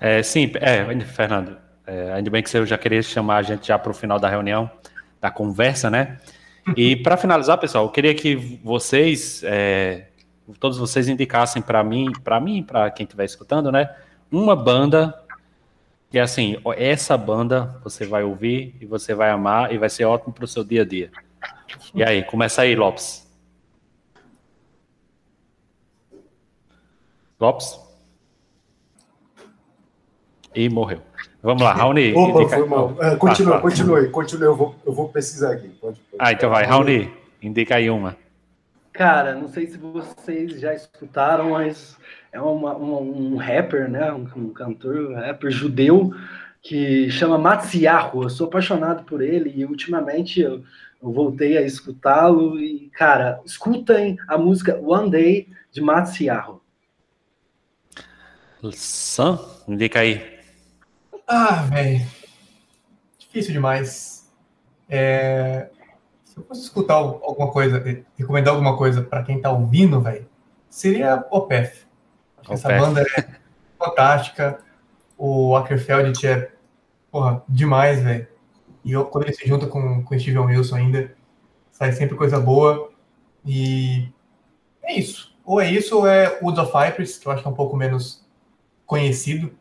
[0.00, 1.56] É, sim, é, Fernando.
[1.86, 4.28] É, ainda bem que você já queria chamar a gente já para o final da
[4.28, 4.70] reunião,
[5.20, 6.18] da conversa, né?
[6.76, 10.08] E para finalizar, pessoal, eu queria que vocês, é,
[10.58, 13.90] todos vocês indicassem para mim, para mim, para quem estiver escutando, né?
[14.32, 15.14] Uma banda
[16.14, 20.32] que assim, essa banda você vai ouvir e você vai amar e vai ser ótimo
[20.32, 21.10] para o seu dia a dia.
[21.92, 23.28] E aí, começa aí, Lopes.
[27.40, 27.80] Lopes?
[30.54, 31.00] E morreu.
[31.42, 32.14] Vamos lá, Raoni.
[32.16, 32.58] Opa, indica...
[32.58, 32.96] foi mal.
[33.00, 35.66] É, continua, continue, continue, eu vou, eu vou pesquisar aqui.
[35.80, 36.16] Pode, pode.
[36.16, 37.12] Ah, então vai, Raoni,
[37.42, 38.16] indica aí uma.
[38.92, 41.98] Cara, não sei se vocês já escutaram, mas
[42.34, 44.12] é uma, uma, um rapper, né?
[44.12, 46.12] Um, um, cantor, um rapper judeu
[46.60, 48.24] que chama Matsiahu.
[48.24, 50.64] Eu sou apaixonado por ele e ultimamente eu,
[51.00, 56.60] eu voltei a escutá-lo e, cara, escutem a música One Day de Matsiahu.
[58.72, 59.38] Sam,
[59.68, 60.40] indica aí.
[61.28, 62.04] Ah, velho.
[63.16, 64.28] Difícil demais.
[64.88, 65.68] É...
[66.24, 67.80] Se eu fosse escutar alguma coisa,
[68.18, 70.26] recomendar alguma coisa para quem tá ouvindo, velho,
[70.68, 71.83] seria Opeth.
[72.48, 73.26] Essa banda é
[73.78, 74.60] fantástica.
[75.16, 76.50] O Ackerfeld é
[77.10, 78.26] porra, demais, velho.
[78.84, 81.14] E eu, quando ele se junta com, com o Steven Wilson ainda,
[81.70, 82.90] sai sempre coisa boa.
[83.44, 84.08] E
[84.82, 85.34] é isso.
[85.44, 87.76] Ou é isso, ou é Woods of Cypress, que eu acho que é um pouco
[87.76, 88.24] menos
[88.86, 89.52] conhecido.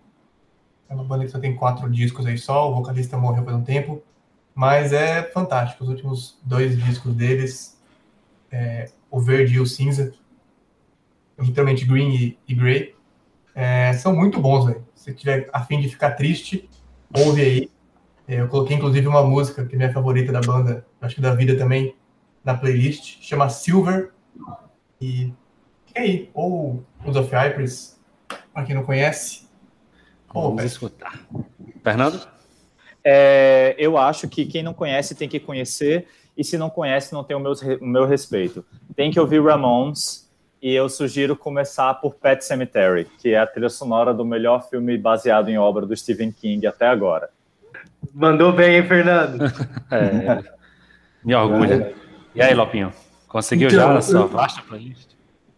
[0.89, 3.63] É uma banda que só tem quatro discos aí só, o vocalista morreu por um
[3.63, 4.01] tempo,
[4.53, 5.83] mas é fantástico.
[5.83, 7.81] Os últimos dois discos deles,
[8.51, 10.13] é, o verde e o cinza,
[11.37, 12.95] literalmente green e, e grey,
[13.55, 14.85] é, são muito bons, velho.
[14.95, 16.69] Se tiver a fim de ficar triste,
[17.15, 17.71] ouve aí.
[18.27, 21.35] É, eu coloquei inclusive uma música que é minha favorita da banda, acho que da
[21.35, 21.95] vida também,
[22.43, 24.11] na playlist, chama Silver.
[25.01, 25.33] E
[25.85, 27.99] fica aí, ou os of Hypers,
[28.53, 29.43] para quem não conhece,
[30.33, 31.19] Vamos escutar.
[31.83, 32.27] Fernando?
[33.03, 37.23] É, eu acho que quem não conhece tem que conhecer, e se não conhece, não
[37.23, 38.65] tem o meu, o meu respeito.
[38.95, 40.22] Tem que ouvir Ramones,
[40.63, 44.97] e eu sugiro começar por Pet Cemetery, que é a trilha sonora do melhor filme
[44.97, 47.29] baseado em obra do Stephen King até agora.
[48.13, 49.43] Mandou bem, hein, Fernando?
[49.91, 50.41] é,
[51.21, 51.93] me orgulha.
[52.33, 52.93] E aí, Lopinho?
[53.27, 55.09] Conseguiu então, já a sua vasta playlist?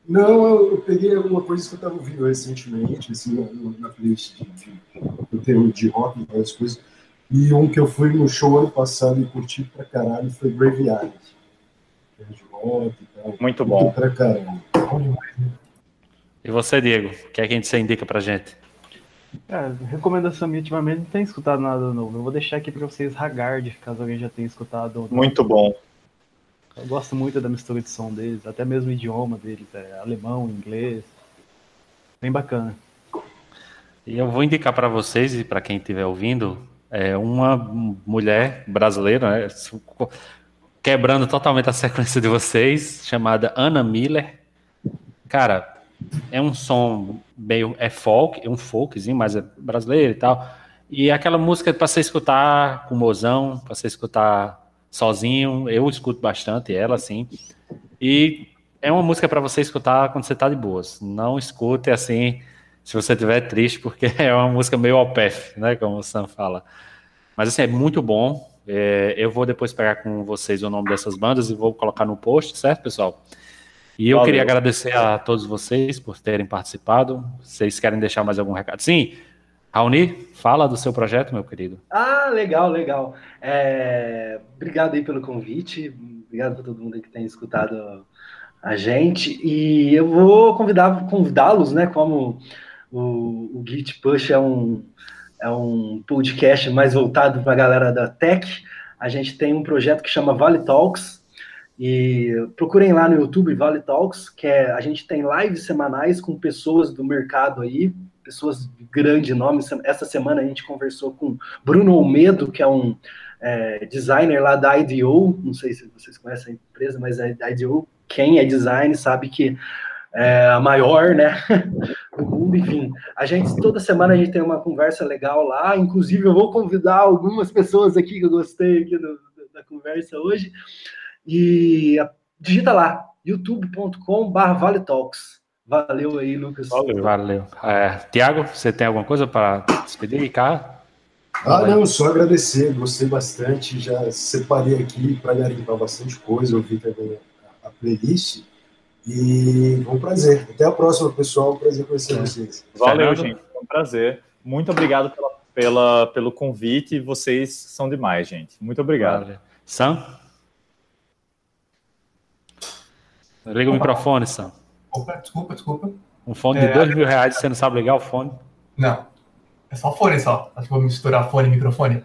[0.10, 4.82] Não, eu, peguei alguma coisa que eu estava ouvindo recentemente, assim, na, na playlist de,
[5.32, 6.82] eu tenho de rock e várias coisas.
[7.30, 11.14] E um que eu fui no show ano passado e curti pra caralho foi Graveyard.
[12.18, 13.36] De rock e tal.
[13.40, 13.92] Muito bom.
[13.92, 14.65] Pra caralho.
[16.44, 17.10] E você, Diego?
[17.10, 18.56] O que é que a gente você indica pra gente?
[19.50, 22.18] É, recomendação minha ultimamente não tem escutado nada novo.
[22.18, 25.08] Eu vou deixar aqui para vocês Haggard, caso alguém já tenha escutado.
[25.12, 25.74] Muito bom.
[26.78, 30.50] Eu gosto muito da mistura de som deles, até mesmo o idioma deles, é alemão,
[30.50, 31.04] inglês.
[32.22, 32.76] Bem bacana.
[34.06, 36.58] E eu vou indicar para vocês e para quem estiver ouvindo,
[36.92, 37.58] é uma
[38.06, 39.48] mulher brasileira, né,
[40.84, 44.45] quebrando totalmente a sequência de vocês, chamada Ana Miller.
[45.28, 45.82] Cara,
[46.32, 50.48] é um som meio é folk, é um folkzinho, mas é brasileiro e tal.
[50.90, 54.64] E aquela música para você escutar com mozão, para você escutar
[54.96, 55.70] sozinho.
[55.70, 57.28] Eu escuto bastante ela, assim.
[58.00, 58.48] E
[58.82, 61.02] é uma música para você escutar quando você está de boas.
[61.02, 62.42] Não escute assim
[62.84, 65.76] se você estiver triste, porque é uma música meio OPF, né?
[65.76, 66.64] Como o Sam fala.
[67.36, 68.50] Mas assim, é muito bom.
[68.68, 72.16] É, eu vou depois pegar com vocês o nome dessas bandas e vou colocar no
[72.16, 73.24] post, certo, pessoal?
[73.98, 74.26] E eu Valeu.
[74.26, 77.24] queria agradecer a todos vocês por terem participado.
[77.42, 78.82] Vocês querem deixar mais algum recado?
[78.82, 79.14] Sim,
[79.72, 81.80] Raoni, fala do seu projeto, meu querido.
[81.90, 83.14] Ah, legal, legal.
[83.42, 85.94] É, obrigado aí pelo convite,
[86.28, 88.06] obrigado por todo mundo que tem escutado
[88.64, 89.40] a gente.
[89.46, 91.88] E eu vou convidar, convidá-los, né?
[91.88, 92.40] Como
[92.92, 94.84] o, o Git Push é um,
[95.42, 98.64] é um podcast mais voltado para a galera da tech.
[99.00, 101.15] A gente tem um projeto que chama Vale Talks,
[101.78, 106.40] E procurem lá no YouTube Vale Talks, que é, a gente tem lives semanais com
[106.40, 107.94] pessoas do mercado aí,
[108.24, 109.62] pessoas de grande nome.
[109.84, 112.98] Essa semana a gente conversou com Bruno Almedo, que é um
[113.42, 117.88] é, designer lá da IDEO, não sei se vocês conhecem a empresa, mas a IDEO,
[118.08, 119.58] quem é design sabe que
[120.14, 121.36] é a maior, né,
[122.18, 122.90] do mundo, enfim.
[123.18, 126.96] A gente, toda semana a gente tem uma conversa legal lá, inclusive eu vou convidar
[126.96, 128.98] algumas pessoas aqui que eu gostei aqui
[129.54, 130.52] da conversa hoje,
[131.26, 131.98] e
[132.40, 135.42] digita lá, youtube.com Vale Talks.
[135.68, 136.70] Valeu aí, Lucas.
[136.70, 137.02] Valeu.
[137.02, 137.46] Valeu.
[137.64, 140.76] É, Tiago, você tem alguma coisa para despedir, cara?
[141.44, 147.18] Ah, não, só agradecer, gostei bastante, já separei aqui para garimpar bastante coisa, ouvi também
[147.64, 148.44] a playlist.
[149.08, 150.48] E um prazer.
[150.50, 151.54] Até a próxima, pessoal.
[151.54, 152.22] Um prazer conhecer é.
[152.22, 152.66] vocês.
[152.74, 153.18] Valeu, Fernando.
[153.18, 153.42] gente.
[153.52, 154.24] Foi um prazer.
[154.44, 157.00] Muito obrigado pela, pela, pelo convite.
[157.00, 158.56] Vocês são demais, gente.
[158.60, 159.22] Muito obrigado.
[159.22, 159.38] Valeu.
[159.64, 160.04] Sam?
[163.46, 164.52] Liga o microfone, Sam.
[164.92, 165.92] Opa, desculpa, desculpa.
[166.26, 168.32] Um fone de é, dois mil reais, você não sabe ligar o fone?
[168.76, 169.06] Não.
[169.70, 170.52] É só fone só.
[170.56, 172.04] Acho que vou misturar fone e microfone.